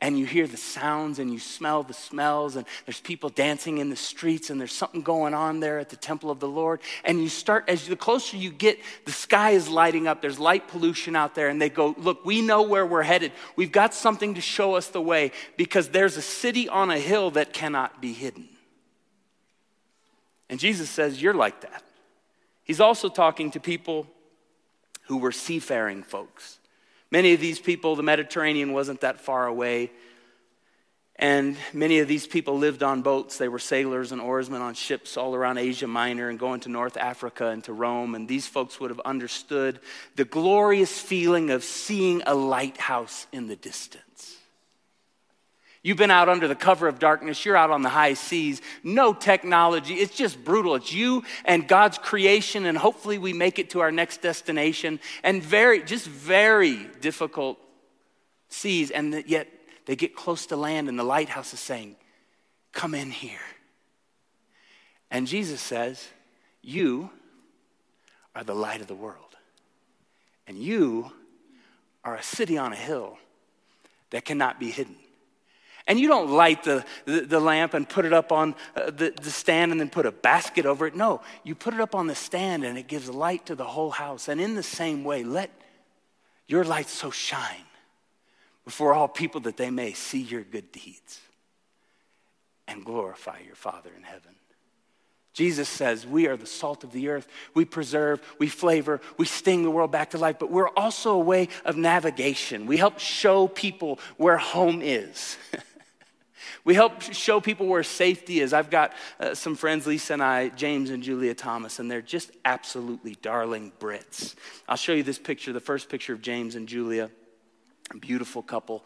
and 0.00 0.16
you 0.16 0.26
hear 0.26 0.46
the 0.46 0.56
sounds 0.56 1.18
and 1.18 1.32
you 1.32 1.40
smell 1.40 1.82
the 1.82 1.92
smells 1.92 2.54
and 2.54 2.64
there's 2.86 3.00
people 3.00 3.30
dancing 3.30 3.78
in 3.78 3.90
the 3.90 3.96
streets 3.96 4.48
and 4.48 4.60
there's 4.60 4.72
something 4.72 5.02
going 5.02 5.34
on 5.34 5.58
there 5.58 5.80
at 5.80 5.88
the 5.88 5.96
temple 5.96 6.30
of 6.30 6.38
the 6.38 6.48
lord. 6.48 6.80
And 7.02 7.20
you 7.20 7.28
start 7.28 7.64
as 7.66 7.88
the 7.88 7.96
closer 7.96 8.36
you 8.36 8.52
get 8.52 8.78
the 9.06 9.12
sky 9.12 9.50
is 9.50 9.68
lighting 9.68 10.06
up. 10.06 10.22
There's 10.22 10.38
light 10.38 10.68
pollution 10.68 11.16
out 11.16 11.34
there 11.34 11.48
and 11.48 11.60
they 11.60 11.68
go 11.68 11.96
look 11.98 12.24
we 12.24 12.42
know 12.42 12.62
where 12.62 12.86
we're 12.86 13.02
headed. 13.02 13.32
We've 13.56 13.72
got 13.72 13.92
something 13.92 14.34
to 14.34 14.40
show 14.40 14.74
us 14.74 14.86
the 14.86 15.02
way 15.02 15.32
because 15.56 15.88
there's 15.88 16.16
a 16.16 16.22
city 16.22 16.68
on 16.68 16.90
a 16.90 16.98
hill 16.98 17.32
that 17.32 17.52
cannot 17.52 18.00
be 18.00 18.12
hidden. 18.12 18.48
And 20.48 20.60
jesus 20.60 20.88
says 20.88 21.20
you're 21.20 21.34
like 21.34 21.60
that 21.62 21.82
he's 22.68 22.80
also 22.80 23.08
talking 23.08 23.50
to 23.50 23.58
people 23.58 24.06
who 25.06 25.16
were 25.16 25.32
seafaring 25.32 26.04
folks 26.04 26.58
Many 27.10 27.32
of 27.32 27.40
these 27.40 27.58
people, 27.58 27.96
the 27.96 28.02
Mediterranean 28.02 28.72
wasn't 28.72 29.00
that 29.00 29.20
far 29.20 29.46
away. 29.46 29.90
And 31.16 31.56
many 31.72 31.98
of 31.98 32.06
these 32.06 32.26
people 32.26 32.58
lived 32.58 32.82
on 32.82 33.02
boats. 33.02 33.38
They 33.38 33.48
were 33.48 33.58
sailors 33.58 34.12
and 34.12 34.20
oarsmen 34.20 34.60
on 34.60 34.74
ships 34.74 35.16
all 35.16 35.34
around 35.34 35.58
Asia 35.58 35.88
Minor 35.88 36.28
and 36.28 36.38
going 36.38 36.60
to 36.60 36.68
North 36.68 36.96
Africa 36.96 37.48
and 37.48 37.64
to 37.64 37.72
Rome. 37.72 38.14
And 38.14 38.28
these 38.28 38.46
folks 38.46 38.78
would 38.78 38.90
have 38.90 39.00
understood 39.00 39.80
the 40.14 40.24
glorious 40.24 41.00
feeling 41.00 41.50
of 41.50 41.64
seeing 41.64 42.22
a 42.24 42.34
lighthouse 42.34 43.26
in 43.32 43.48
the 43.48 43.56
distance. 43.56 44.04
You've 45.88 45.96
been 45.96 46.10
out 46.10 46.28
under 46.28 46.46
the 46.46 46.54
cover 46.54 46.86
of 46.86 46.98
darkness, 46.98 47.46
you're 47.46 47.56
out 47.56 47.70
on 47.70 47.80
the 47.80 47.88
high 47.88 48.12
seas, 48.12 48.60
no 48.84 49.14
technology. 49.14 49.94
It's 49.94 50.14
just 50.14 50.44
brutal. 50.44 50.74
It's 50.74 50.92
you 50.92 51.24
and 51.46 51.66
God's 51.66 51.96
creation, 51.96 52.66
and 52.66 52.76
hopefully 52.76 53.16
we 53.16 53.32
make 53.32 53.58
it 53.58 53.70
to 53.70 53.80
our 53.80 53.90
next 53.90 54.20
destination. 54.20 55.00
And 55.22 55.42
very, 55.42 55.82
just 55.82 56.06
very 56.06 56.90
difficult 57.00 57.58
seas, 58.50 58.90
and 58.90 59.24
yet 59.26 59.48
they 59.86 59.96
get 59.96 60.14
close 60.14 60.44
to 60.48 60.58
land, 60.58 60.90
and 60.90 60.98
the 60.98 61.04
lighthouse 61.04 61.54
is 61.54 61.60
saying, 61.60 61.96
Come 62.72 62.94
in 62.94 63.10
here. 63.10 63.40
And 65.10 65.26
Jesus 65.26 65.62
says, 65.62 66.06
You 66.60 67.08
are 68.34 68.44
the 68.44 68.54
light 68.54 68.82
of 68.82 68.88
the 68.88 68.94
world, 68.94 69.38
and 70.46 70.58
you 70.58 71.12
are 72.04 72.14
a 72.14 72.22
city 72.22 72.58
on 72.58 72.74
a 72.74 72.76
hill 72.76 73.16
that 74.10 74.26
cannot 74.26 74.60
be 74.60 74.70
hidden. 74.70 74.96
And 75.88 75.98
you 75.98 76.06
don't 76.06 76.30
light 76.30 76.64
the, 76.64 76.84
the, 77.06 77.22
the 77.22 77.40
lamp 77.40 77.72
and 77.72 77.88
put 77.88 78.04
it 78.04 78.12
up 78.12 78.30
on 78.30 78.54
uh, 78.76 78.90
the, 78.90 79.14
the 79.20 79.30
stand 79.30 79.72
and 79.72 79.80
then 79.80 79.88
put 79.88 80.04
a 80.04 80.12
basket 80.12 80.66
over 80.66 80.86
it. 80.86 80.94
No, 80.94 81.22
you 81.44 81.54
put 81.54 81.72
it 81.72 81.80
up 81.80 81.94
on 81.94 82.06
the 82.06 82.14
stand 82.14 82.62
and 82.62 82.76
it 82.76 82.86
gives 82.86 83.08
light 83.08 83.46
to 83.46 83.54
the 83.54 83.64
whole 83.64 83.90
house. 83.90 84.28
And 84.28 84.38
in 84.38 84.54
the 84.54 84.62
same 84.62 85.02
way, 85.02 85.24
let 85.24 85.50
your 86.46 86.62
light 86.62 86.90
so 86.90 87.10
shine 87.10 87.64
before 88.66 88.92
all 88.92 89.08
people 89.08 89.40
that 89.40 89.56
they 89.56 89.70
may 89.70 89.94
see 89.94 90.20
your 90.20 90.42
good 90.42 90.70
deeds 90.70 91.20
and 92.68 92.84
glorify 92.84 93.38
your 93.46 93.54
Father 93.54 93.90
in 93.96 94.02
heaven. 94.02 94.34
Jesus 95.32 95.68
says 95.68 96.06
we 96.06 96.26
are 96.26 96.36
the 96.36 96.46
salt 96.46 96.84
of 96.84 96.92
the 96.92 97.08
earth. 97.08 97.28
We 97.54 97.64
preserve, 97.64 98.20
we 98.38 98.48
flavor, 98.48 99.00
we 99.16 99.24
sting 99.24 99.62
the 99.62 99.70
world 99.70 99.92
back 99.92 100.10
to 100.10 100.18
life, 100.18 100.36
but 100.38 100.50
we're 100.50 100.68
also 100.70 101.12
a 101.12 101.18
way 101.18 101.48
of 101.64 101.76
navigation. 101.76 102.66
We 102.66 102.76
help 102.76 102.98
show 102.98 103.46
people 103.46 104.00
where 104.16 104.36
home 104.36 104.82
is. 104.82 105.38
We 106.68 106.74
help 106.74 107.00
show 107.00 107.40
people 107.40 107.66
where 107.66 107.82
safety 107.82 108.40
is. 108.40 108.52
I've 108.52 108.68
got 108.68 108.92
uh, 109.18 109.34
some 109.34 109.54
friends, 109.54 109.86
Lisa 109.86 110.12
and 110.12 110.22
I, 110.22 110.50
James 110.50 110.90
and 110.90 111.02
Julia 111.02 111.32
Thomas, 111.32 111.78
and 111.78 111.90
they're 111.90 112.02
just 112.02 112.30
absolutely 112.44 113.16
darling 113.22 113.72
Brits. 113.80 114.34
I'll 114.68 114.76
show 114.76 114.92
you 114.92 115.02
this 115.02 115.18
picture, 115.18 115.54
the 115.54 115.60
first 115.60 115.88
picture 115.88 116.12
of 116.12 116.20
James 116.20 116.56
and 116.56 116.68
Julia, 116.68 117.08
beautiful 117.98 118.42
couple. 118.42 118.84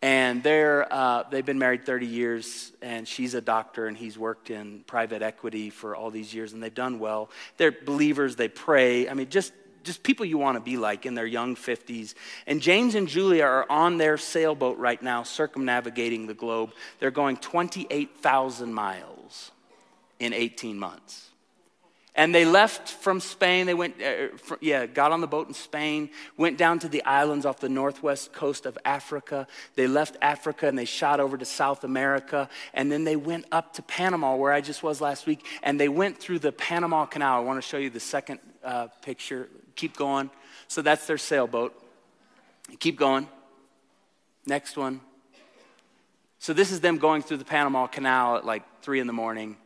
And 0.00 0.42
they're, 0.42 0.90
uh, 0.90 1.24
they've 1.30 1.44
been 1.44 1.58
married 1.58 1.84
30 1.84 2.06
years, 2.06 2.72
and 2.80 3.06
she's 3.06 3.34
a 3.34 3.42
doctor, 3.42 3.86
and 3.86 3.94
he's 3.94 4.16
worked 4.16 4.48
in 4.48 4.84
private 4.86 5.20
equity 5.20 5.68
for 5.68 5.94
all 5.94 6.10
these 6.10 6.32
years, 6.32 6.54
and 6.54 6.62
they've 6.62 6.72
done 6.72 6.98
well. 6.98 7.28
They're 7.58 7.72
believers, 7.72 8.36
they 8.36 8.48
pray. 8.48 9.06
I 9.06 9.12
mean, 9.12 9.28
just 9.28 9.52
just 9.84 10.02
people 10.02 10.26
you 10.26 10.38
want 10.38 10.56
to 10.56 10.60
be 10.60 10.76
like 10.76 11.06
in 11.06 11.14
their 11.14 11.26
young 11.26 11.54
50s. 11.54 12.14
And 12.46 12.60
James 12.60 12.94
and 12.94 13.06
Julia 13.06 13.44
are 13.44 13.70
on 13.70 13.98
their 13.98 14.16
sailboat 14.16 14.78
right 14.78 15.00
now, 15.02 15.22
circumnavigating 15.22 16.26
the 16.26 16.34
globe. 16.34 16.72
They're 16.98 17.10
going 17.10 17.36
28,000 17.36 18.72
miles 18.72 19.52
in 20.18 20.32
18 20.32 20.78
months. 20.78 21.30
And 22.16 22.32
they 22.32 22.44
left 22.44 22.88
from 22.88 23.18
Spain. 23.18 23.66
They 23.66 23.74
went, 23.74 24.00
uh, 24.00 24.28
yeah, 24.60 24.86
got 24.86 25.10
on 25.10 25.20
the 25.20 25.26
boat 25.26 25.48
in 25.48 25.54
Spain, 25.54 26.10
went 26.36 26.58
down 26.58 26.78
to 26.80 26.88
the 26.88 27.04
islands 27.04 27.44
off 27.44 27.58
the 27.58 27.68
northwest 27.68 28.32
coast 28.32 28.66
of 28.66 28.78
Africa. 28.84 29.48
They 29.74 29.88
left 29.88 30.16
Africa 30.22 30.68
and 30.68 30.78
they 30.78 30.84
shot 30.84 31.18
over 31.18 31.36
to 31.36 31.44
South 31.44 31.82
America. 31.82 32.48
And 32.72 32.90
then 32.90 33.02
they 33.02 33.16
went 33.16 33.46
up 33.50 33.72
to 33.74 33.82
Panama, 33.82 34.36
where 34.36 34.52
I 34.52 34.60
just 34.60 34.84
was 34.84 35.00
last 35.00 35.26
week. 35.26 35.44
And 35.64 35.78
they 35.78 35.88
went 35.88 36.18
through 36.18 36.38
the 36.38 36.52
Panama 36.52 37.04
Canal. 37.06 37.36
I 37.36 37.40
want 37.40 37.60
to 37.60 37.68
show 37.68 37.78
you 37.78 37.90
the 37.90 37.98
second 37.98 38.38
uh, 38.62 38.86
picture 39.02 39.48
keep 39.76 39.96
going. 39.96 40.30
So 40.68 40.82
that's 40.82 41.06
their 41.06 41.18
sailboat. 41.18 41.74
Keep 42.78 42.98
going. 42.98 43.28
Next 44.46 44.76
one. 44.76 45.00
So 46.38 46.52
this 46.52 46.70
is 46.70 46.80
them 46.80 46.98
going 46.98 47.22
through 47.22 47.38
the 47.38 47.44
Panama 47.44 47.86
Canal 47.86 48.36
at 48.36 48.44
like 48.44 48.62
three 48.82 49.00
in 49.00 49.06
the 49.06 49.12
morning. 49.12 49.56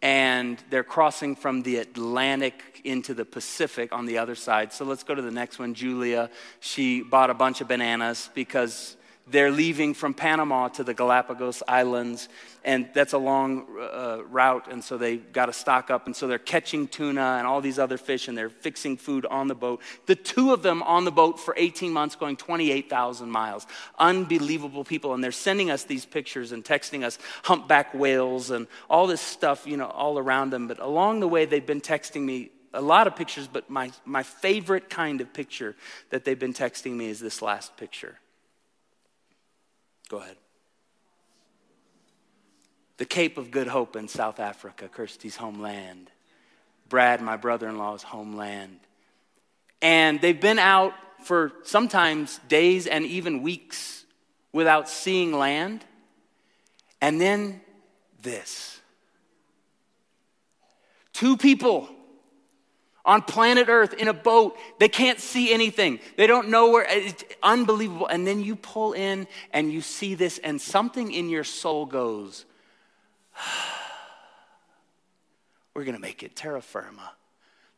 And 0.00 0.62
they're 0.70 0.84
crossing 0.84 1.34
from 1.34 1.62
the 1.62 1.78
Atlantic 1.78 2.80
into 2.84 3.14
the 3.14 3.24
Pacific 3.24 3.92
on 3.92 4.06
the 4.06 4.18
other 4.18 4.34
side. 4.34 4.72
So 4.72 4.84
let's 4.84 5.02
go 5.02 5.14
to 5.14 5.22
the 5.22 5.30
next 5.30 5.58
one. 5.58 5.74
Julia, 5.74 6.30
she 6.60 7.02
bought 7.02 7.30
a 7.30 7.34
bunch 7.34 7.60
of 7.60 7.68
bananas 7.68 8.30
because 8.34 8.96
they're 9.30 9.50
leaving 9.50 9.94
from 9.94 10.14
Panama 10.14 10.68
to 10.68 10.84
the 10.84 10.94
Galapagos 10.94 11.62
Islands, 11.68 12.28
and 12.64 12.88
that's 12.94 13.12
a 13.12 13.18
long 13.18 13.66
uh, 13.80 14.22
route, 14.28 14.70
and 14.70 14.82
so 14.82 14.96
they 14.98 15.16
got 15.16 15.46
to 15.46 15.52
stock 15.52 15.90
up, 15.90 16.06
and 16.06 16.14
so 16.14 16.26
they're 16.26 16.38
catching 16.38 16.88
tuna 16.88 17.36
and 17.38 17.46
all 17.46 17.60
these 17.60 17.78
other 17.78 17.98
fish, 17.98 18.28
and 18.28 18.36
they're 18.36 18.48
fixing 18.48 18.96
food 18.96 19.26
on 19.26 19.48
the 19.48 19.54
boat. 19.54 19.82
The 20.06 20.14
two 20.14 20.52
of 20.52 20.62
them 20.62 20.82
on 20.82 21.04
the 21.04 21.10
boat 21.10 21.38
for 21.38 21.54
18 21.56 21.92
months, 21.92 22.16
going 22.16 22.36
28,000 22.36 23.30
miles. 23.30 23.66
Unbelievable 23.98 24.84
people, 24.84 25.14
and 25.14 25.22
they're 25.22 25.32
sending 25.32 25.70
us 25.70 25.84
these 25.84 26.06
pictures 26.06 26.52
and 26.52 26.64
texting 26.64 27.04
us 27.04 27.18
humpback 27.44 27.94
whales 27.94 28.50
and 28.50 28.66
all 28.88 29.06
this 29.06 29.20
stuff, 29.20 29.66
you 29.66 29.76
know, 29.76 29.86
all 29.86 30.18
around 30.18 30.50
them. 30.50 30.68
But 30.68 30.78
along 30.78 31.20
the 31.20 31.28
way, 31.28 31.44
they've 31.44 31.64
been 31.64 31.80
texting 31.80 32.22
me 32.22 32.50
a 32.74 32.82
lot 32.82 33.06
of 33.06 33.16
pictures, 33.16 33.48
but 33.48 33.68
my, 33.70 33.90
my 34.04 34.22
favorite 34.22 34.90
kind 34.90 35.20
of 35.20 35.32
picture 35.32 35.74
that 36.10 36.24
they've 36.24 36.38
been 36.38 36.52
texting 36.52 36.92
me 36.92 37.06
is 37.06 37.20
this 37.20 37.42
last 37.42 37.76
picture. 37.76 38.18
Go 40.08 40.18
ahead. 40.18 40.36
The 42.96 43.04
Cape 43.04 43.38
of 43.38 43.50
Good 43.50 43.68
Hope 43.68 43.94
in 43.94 44.08
South 44.08 44.40
Africa, 44.40 44.88
Kirsty's 44.88 45.36
homeland. 45.36 46.10
Brad, 46.88 47.20
my 47.20 47.36
brother 47.36 47.68
in 47.68 47.78
law's 47.78 48.02
homeland. 48.02 48.80
And 49.80 50.20
they've 50.20 50.40
been 50.40 50.58
out 50.58 50.94
for 51.22 51.52
sometimes 51.62 52.40
days 52.48 52.86
and 52.86 53.04
even 53.04 53.42
weeks 53.42 54.04
without 54.52 54.88
seeing 54.88 55.32
land. 55.32 55.84
And 57.00 57.20
then 57.20 57.60
this 58.22 58.80
two 61.12 61.36
people 61.36 61.88
on 63.08 63.22
planet 63.22 63.68
Earth 63.68 63.94
in 63.94 64.06
a 64.06 64.12
boat. 64.12 64.56
They 64.78 64.88
can't 64.88 65.18
see 65.18 65.52
anything. 65.52 65.98
They 66.16 66.28
don't 66.28 66.50
know 66.50 66.70
where. 66.70 66.86
It's 66.88 67.24
unbelievable. 67.42 68.06
And 68.06 68.26
then 68.26 68.44
you 68.44 68.54
pull 68.54 68.92
in 68.92 69.26
and 69.52 69.72
you 69.72 69.80
see 69.80 70.14
this, 70.14 70.38
and 70.38 70.60
something 70.60 71.10
in 71.10 71.30
your 71.30 71.42
soul 71.42 71.86
goes, 71.86 72.44
We're 75.74 75.84
going 75.84 75.96
to 75.96 76.00
make 76.00 76.22
it 76.22 76.36
terra 76.36 76.60
firma. 76.60 77.12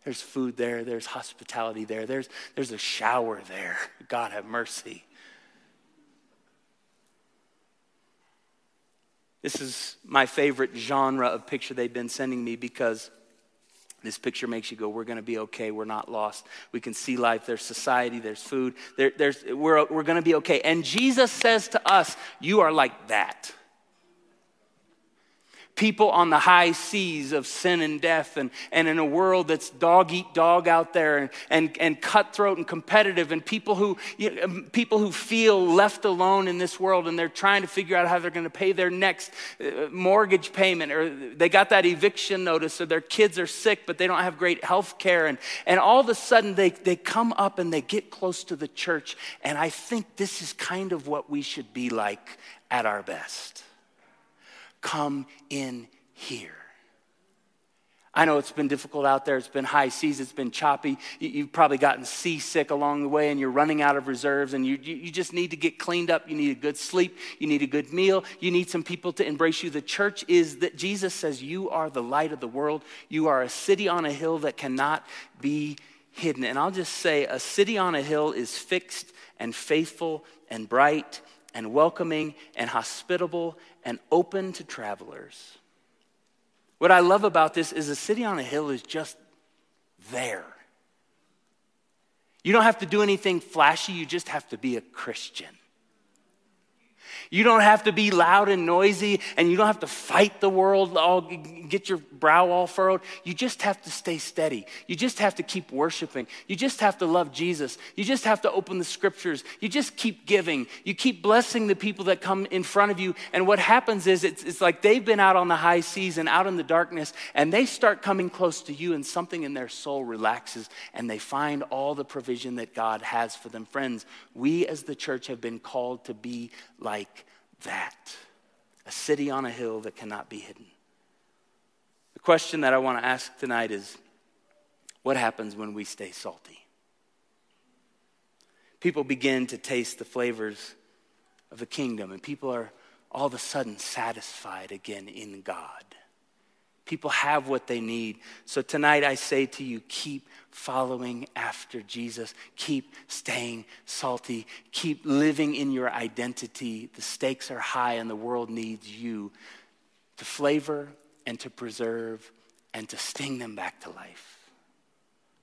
There's 0.04 0.22
food 0.22 0.56
there, 0.56 0.84
there's 0.84 1.04
hospitality 1.04 1.84
there, 1.84 2.06
there's, 2.06 2.30
there's 2.54 2.72
a 2.72 2.78
shower 2.78 3.42
there. 3.46 3.76
God 4.08 4.32
have 4.32 4.46
mercy. 4.46 5.04
This 9.42 9.60
is 9.60 9.96
my 10.04 10.24
favorite 10.26 10.70
genre 10.74 11.26
of 11.28 11.46
picture 11.46 11.74
they've 11.74 11.92
been 11.92 12.08
sending 12.08 12.42
me 12.42 12.56
because 12.56 13.10
this 14.02 14.18
picture 14.18 14.46
makes 14.46 14.70
you 14.70 14.76
go, 14.76 14.88
we're 14.88 15.04
going 15.04 15.16
to 15.16 15.22
be 15.22 15.38
okay. 15.38 15.70
We're 15.70 15.84
not 15.84 16.10
lost. 16.10 16.46
We 16.72 16.80
can 16.80 16.94
see 16.94 17.16
life. 17.16 17.46
There's 17.46 17.62
society. 17.62 18.18
There's 18.18 18.42
food. 18.42 18.74
There, 18.96 19.12
there's, 19.16 19.44
we're, 19.44 19.84
we're 19.86 20.02
going 20.02 20.16
to 20.16 20.22
be 20.22 20.36
okay. 20.36 20.60
And 20.60 20.84
Jesus 20.84 21.30
says 21.30 21.68
to 21.68 21.90
us, 21.90 22.16
You 22.40 22.60
are 22.60 22.72
like 22.72 23.08
that 23.08 23.52
people 25.80 26.10
on 26.10 26.28
the 26.28 26.38
high 26.38 26.72
seas 26.72 27.32
of 27.32 27.46
sin 27.46 27.80
and 27.80 28.02
death, 28.02 28.36
and, 28.36 28.50
and 28.70 28.86
in 28.86 28.98
a 28.98 29.04
world 29.04 29.48
that's 29.48 29.70
dog 29.70 30.12
eat 30.12 30.26
dog 30.34 30.68
out 30.68 30.92
there, 30.92 31.16
and, 31.16 31.30
and, 31.48 31.78
and 31.78 32.02
cutthroat 32.02 32.58
and 32.58 32.68
competitive, 32.68 33.32
and 33.32 33.42
people 33.42 33.74
who, 33.74 33.96
you 34.18 34.30
know, 34.30 34.42
um, 34.42 34.68
people 34.72 34.98
who 34.98 35.10
feel 35.10 35.66
left 35.66 36.04
alone 36.04 36.48
in 36.48 36.58
this 36.58 36.78
world, 36.78 37.08
and 37.08 37.18
they're 37.18 37.30
trying 37.30 37.62
to 37.62 37.66
figure 37.66 37.96
out 37.96 38.06
how 38.08 38.18
they're 38.18 38.30
going 38.30 38.44
to 38.44 38.50
pay 38.50 38.72
their 38.72 38.90
next 38.90 39.32
uh, 39.58 39.88
mortgage 39.90 40.52
payment, 40.52 40.92
or 40.92 41.08
they 41.34 41.48
got 41.48 41.70
that 41.70 41.86
eviction 41.86 42.44
notice, 42.44 42.78
or 42.78 42.84
their 42.84 43.00
kids 43.00 43.38
are 43.38 43.46
sick, 43.46 43.86
but 43.86 43.96
they 43.96 44.06
don't 44.06 44.20
have 44.22 44.36
great 44.36 44.62
health 44.62 44.98
care. 44.98 45.26
And, 45.28 45.38
and 45.64 45.80
all 45.80 45.98
of 45.98 46.10
a 46.10 46.14
sudden, 46.14 46.56
they, 46.56 46.68
they 46.68 46.94
come 46.96 47.32
up 47.38 47.58
and 47.58 47.72
they 47.72 47.80
get 47.80 48.10
close 48.10 48.44
to 48.44 48.54
the 48.54 48.68
church. 48.68 49.16
And 49.42 49.56
I 49.56 49.70
think 49.70 50.16
this 50.16 50.42
is 50.42 50.52
kind 50.52 50.92
of 50.92 51.08
what 51.08 51.30
we 51.30 51.40
should 51.40 51.72
be 51.72 51.88
like 51.88 52.36
at 52.70 52.84
our 52.84 53.02
best 53.02 53.59
come 54.80 55.26
in 55.48 55.88
here. 56.12 56.54
I 58.12 58.24
know 58.24 58.38
it's 58.38 58.50
been 58.50 58.66
difficult 58.66 59.06
out 59.06 59.24
there. 59.24 59.36
It's 59.36 59.46
been 59.46 59.64
high 59.64 59.88
seas. 59.88 60.18
It's 60.18 60.32
been 60.32 60.50
choppy. 60.50 60.98
You've 61.20 61.52
probably 61.52 61.78
gotten 61.78 62.04
seasick 62.04 62.72
along 62.72 63.02
the 63.02 63.08
way 63.08 63.30
and 63.30 63.38
you're 63.38 63.50
running 63.50 63.82
out 63.82 63.96
of 63.96 64.08
reserves 64.08 64.52
and 64.52 64.66
you, 64.66 64.76
you 64.82 65.12
just 65.12 65.32
need 65.32 65.52
to 65.52 65.56
get 65.56 65.78
cleaned 65.78 66.10
up. 66.10 66.28
You 66.28 66.34
need 66.34 66.50
a 66.50 66.60
good 66.60 66.76
sleep. 66.76 67.16
You 67.38 67.46
need 67.46 67.62
a 67.62 67.68
good 67.68 67.92
meal. 67.92 68.24
You 68.40 68.50
need 68.50 68.68
some 68.68 68.82
people 68.82 69.12
to 69.12 69.26
embrace 69.26 69.62
you. 69.62 69.70
The 69.70 69.80
church 69.80 70.24
is 70.26 70.56
that 70.58 70.76
Jesus 70.76 71.14
says, 71.14 71.40
You 71.40 71.70
are 71.70 71.88
the 71.88 72.02
light 72.02 72.32
of 72.32 72.40
the 72.40 72.48
world. 72.48 72.82
You 73.08 73.28
are 73.28 73.42
a 73.42 73.48
city 73.48 73.86
on 73.86 74.04
a 74.04 74.12
hill 74.12 74.38
that 74.38 74.56
cannot 74.56 75.06
be 75.40 75.76
hidden. 76.10 76.42
And 76.42 76.58
I'll 76.58 76.72
just 76.72 76.94
say, 76.94 77.26
a 77.26 77.38
city 77.38 77.78
on 77.78 77.94
a 77.94 78.02
hill 78.02 78.32
is 78.32 78.58
fixed 78.58 79.12
and 79.38 79.54
faithful 79.54 80.24
and 80.50 80.68
bright 80.68 81.20
and 81.54 81.72
welcoming 81.72 82.34
and 82.56 82.70
hospitable 82.70 83.58
and 83.84 83.98
open 84.10 84.52
to 84.54 84.64
travelers. 84.64 85.58
What 86.78 86.90
I 86.90 87.00
love 87.00 87.24
about 87.24 87.54
this 87.54 87.72
is 87.72 87.88
a 87.88 87.96
city 87.96 88.24
on 88.24 88.38
a 88.38 88.42
hill 88.42 88.70
is 88.70 88.82
just 88.82 89.16
there. 90.10 90.44
You 92.42 92.52
don't 92.52 92.62
have 92.62 92.78
to 92.78 92.86
do 92.86 93.02
anything 93.02 93.40
flashy, 93.40 93.92
you 93.92 94.06
just 94.06 94.28
have 94.28 94.48
to 94.48 94.58
be 94.58 94.76
a 94.76 94.80
Christian. 94.80 95.59
You 97.30 97.44
don't 97.44 97.60
have 97.60 97.84
to 97.84 97.92
be 97.92 98.10
loud 98.10 98.48
and 98.48 98.66
noisy, 98.66 99.20
and 99.36 99.48
you 99.48 99.56
don't 99.56 99.68
have 99.68 99.80
to 99.80 99.86
fight 99.86 100.40
the 100.40 100.50
world, 100.50 100.96
all, 100.96 101.20
get 101.20 101.88
your 101.88 101.98
brow 101.98 102.50
all 102.50 102.66
furrowed. 102.66 103.02
You 103.22 103.34
just 103.34 103.62
have 103.62 103.80
to 103.82 103.90
stay 103.90 104.18
steady. 104.18 104.66
You 104.88 104.96
just 104.96 105.20
have 105.20 105.36
to 105.36 105.44
keep 105.44 105.70
worshiping. 105.70 106.26
You 106.48 106.56
just 106.56 106.80
have 106.80 106.98
to 106.98 107.06
love 107.06 107.30
Jesus. 107.30 107.78
You 107.94 108.02
just 108.02 108.24
have 108.24 108.42
to 108.42 108.50
open 108.50 108.78
the 108.78 108.84
scriptures. 108.84 109.44
You 109.60 109.68
just 109.68 109.96
keep 109.96 110.26
giving. 110.26 110.66
You 110.84 110.92
keep 110.92 111.22
blessing 111.22 111.68
the 111.68 111.76
people 111.76 112.06
that 112.06 112.20
come 112.20 112.46
in 112.46 112.64
front 112.64 112.90
of 112.90 112.98
you. 112.98 113.14
And 113.32 113.46
what 113.46 113.60
happens 113.60 114.08
is 114.08 114.24
it's, 114.24 114.42
it's 114.42 114.60
like 114.60 114.82
they've 114.82 115.04
been 115.04 115.20
out 115.20 115.36
on 115.36 115.46
the 115.46 115.56
high 115.56 115.80
seas 115.80 116.18
and 116.18 116.28
out 116.28 116.48
in 116.48 116.56
the 116.56 116.64
darkness, 116.64 117.12
and 117.34 117.52
they 117.52 117.64
start 117.64 118.02
coming 118.02 118.28
close 118.28 118.60
to 118.62 118.72
you, 118.72 118.92
and 118.92 119.06
something 119.06 119.44
in 119.44 119.54
their 119.54 119.68
soul 119.68 120.04
relaxes, 120.04 120.68
and 120.94 121.08
they 121.08 121.18
find 121.18 121.62
all 121.70 121.94
the 121.94 122.04
provision 122.04 122.56
that 122.56 122.74
God 122.74 123.02
has 123.02 123.36
for 123.36 123.50
them. 123.50 123.66
Friends, 123.66 124.04
we 124.34 124.66
as 124.66 124.82
the 124.82 124.96
church 124.96 125.28
have 125.28 125.40
been 125.40 125.60
called 125.60 126.04
to 126.06 126.14
be 126.14 126.50
like 126.80 127.19
that 127.64 128.16
a 128.86 128.92
city 128.92 129.30
on 129.30 129.44
a 129.44 129.50
hill 129.50 129.80
that 129.80 129.96
cannot 129.96 130.28
be 130.28 130.38
hidden. 130.38 130.66
The 132.14 132.20
question 132.20 132.62
that 132.62 132.74
I 132.74 132.78
want 132.78 132.98
to 132.98 133.04
ask 133.04 133.36
tonight 133.38 133.70
is 133.70 133.96
what 135.02 135.16
happens 135.16 135.56
when 135.56 135.74
we 135.74 135.84
stay 135.84 136.10
salty? 136.10 136.58
People 138.80 139.04
begin 139.04 139.46
to 139.48 139.58
taste 139.58 139.98
the 139.98 140.04
flavors 140.04 140.74
of 141.50 141.58
the 141.58 141.66
kingdom, 141.66 142.12
and 142.12 142.22
people 142.22 142.50
are 142.50 142.70
all 143.10 143.26
of 143.26 143.34
a 143.34 143.38
sudden 143.38 143.78
satisfied 143.78 144.72
again 144.72 145.08
in 145.08 145.42
God. 145.42 145.84
People 146.90 147.10
have 147.10 147.46
what 147.46 147.68
they 147.68 147.80
need. 147.80 148.18
So 148.46 148.62
tonight 148.62 149.04
I 149.04 149.14
say 149.14 149.46
to 149.46 149.62
you, 149.62 149.80
keep 149.86 150.26
following 150.50 151.28
after 151.36 151.82
Jesus. 151.82 152.34
Keep 152.56 152.96
staying 153.06 153.64
salty. 153.84 154.44
Keep 154.72 155.02
living 155.04 155.54
in 155.54 155.70
your 155.70 155.88
identity. 155.88 156.90
The 156.92 157.00
stakes 157.00 157.48
are 157.52 157.60
high, 157.60 157.94
and 157.94 158.10
the 158.10 158.16
world 158.16 158.50
needs 158.50 158.90
you 158.90 159.30
to 160.16 160.24
flavor 160.24 160.88
and 161.26 161.38
to 161.38 161.48
preserve 161.48 162.28
and 162.74 162.88
to 162.88 162.96
sting 162.96 163.38
them 163.38 163.54
back 163.54 163.80
to 163.82 163.90
life. 163.90 164.39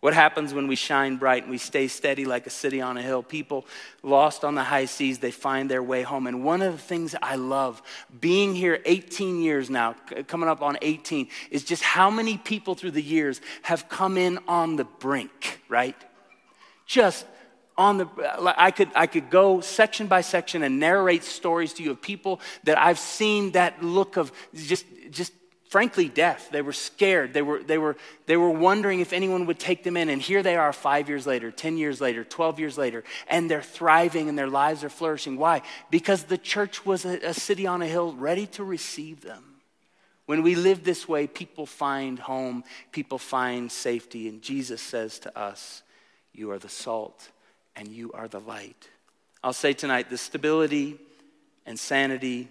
What 0.08 0.14
happens 0.14 0.54
when 0.54 0.68
we 0.68 0.78
shine 0.78 1.18
bright 1.18 1.44
and 1.44 1.52
we 1.52 1.58
stay 1.58 1.90
steady 1.90 2.24
like 2.24 2.48
a 2.48 2.50
city 2.50 2.80
on 2.80 2.96
a 2.96 3.02
hill? 3.02 3.22
People 3.22 3.66
lost 4.04 4.46
on 4.46 4.56
the 4.56 4.64
high 4.64 4.86
seas, 4.86 5.20
they 5.20 5.32
find 5.32 5.70
their 5.70 5.84
way 5.84 6.02
home. 6.02 6.28
And 6.28 6.46
one 6.46 6.62
of 6.62 6.72
the 6.72 6.80
things 6.82 7.14
I 7.22 7.36
love 7.36 7.82
being 8.22 8.56
here 8.56 8.80
18 8.86 9.42
years 9.42 9.70
now, 9.70 9.98
coming 10.28 10.48
up 10.48 10.62
on 10.62 10.78
18, 10.82 11.28
is 11.52 11.66
just 11.66 11.84
how 11.84 12.10
many 12.10 12.38
people 12.38 12.74
through 12.74 12.92
the 12.92 13.04
years 13.04 13.42
have 13.64 13.90
come 13.90 14.18
in 14.18 14.40
on 14.48 14.78
the 14.78 14.86
brink, 14.86 15.62
right? 15.68 15.98
Just 16.86 17.26
on 17.78 17.98
the 17.98 18.06
uh, 18.06 18.54
I 18.56 18.72
could 18.72 18.92
I 18.96 19.08
could 19.08 19.30
go 19.30 19.60
section 19.60 20.08
by 20.08 20.22
section 20.22 20.64
and 20.64 20.80
narrate 20.80 21.26
stories 21.26 21.74
to 21.74 21.84
you 21.84 21.92
of 21.92 22.02
people 22.02 22.40
that 22.64 22.78
I've 22.78 22.98
seen 22.98 23.52
that 23.52 23.84
look 23.84 24.16
of 24.16 24.32
just 24.56 24.86
just 25.12 25.34
frankly 25.70 26.08
deaf. 26.08 26.50
they 26.50 26.62
were 26.62 26.74
scared. 26.74 27.34
They 27.34 27.42
were, 27.42 27.62
they, 27.62 27.78
were, 27.78 27.98
they 28.26 28.38
were 28.38 28.50
wondering 28.50 29.00
if 29.00 29.14
anyone 29.14 29.46
would 29.46 29.60
take 29.60 29.84
them 29.84 29.98
in. 29.98 30.10
And 30.10 30.22
here 30.22 30.42
they 30.42 30.56
are 30.56 30.74
five 30.74 31.10
years 31.10 31.28
later 31.28 31.52
10 31.52 31.78
years 31.78 32.02
later 32.02 32.24
12 32.24 32.60
years 32.60 32.78
later 32.78 33.04
and 33.28 33.50
they're 33.50 33.62
thriving 33.62 34.30
and 34.30 34.38
their 34.38 34.48
lives 34.48 34.84
are 34.84 34.90
flourishing. 34.90 35.38
Why? 35.38 35.62
Because 35.90 36.24
the 36.24 36.38
church 36.38 36.86
was 36.86 37.06
a, 37.06 37.20
a 37.20 37.34
city 37.34 37.68
on 37.68 37.82
a 37.82 37.88
hill 37.88 38.14
ready 38.14 38.48
to 38.48 38.64
receive 38.64 39.22
them. 39.22 39.44
When 40.26 40.44
we 40.44 40.56
live 40.56 40.84
this 40.84 41.08
way 41.08 41.28
people 41.28 41.66
find 41.66 42.20
home 42.20 42.64
people 42.92 43.18
find 43.18 43.72
safety. 43.72 44.28
And 44.30 44.42
jesus 44.42 44.82
says 44.82 45.20
to 45.20 45.38
us 45.38 45.84
you 46.34 46.52
are 46.52 46.60
the 46.60 46.70
salt 46.70 47.30
and 47.76 47.88
you 47.90 48.12
are 48.14 48.28
the 48.28 48.40
light. 48.40 48.90
I'll 49.44 49.54
say 49.54 49.74
tonight 49.74 50.10
the 50.10 50.18
stability 50.18 50.98
and 51.66 51.78
sanity 51.78 52.48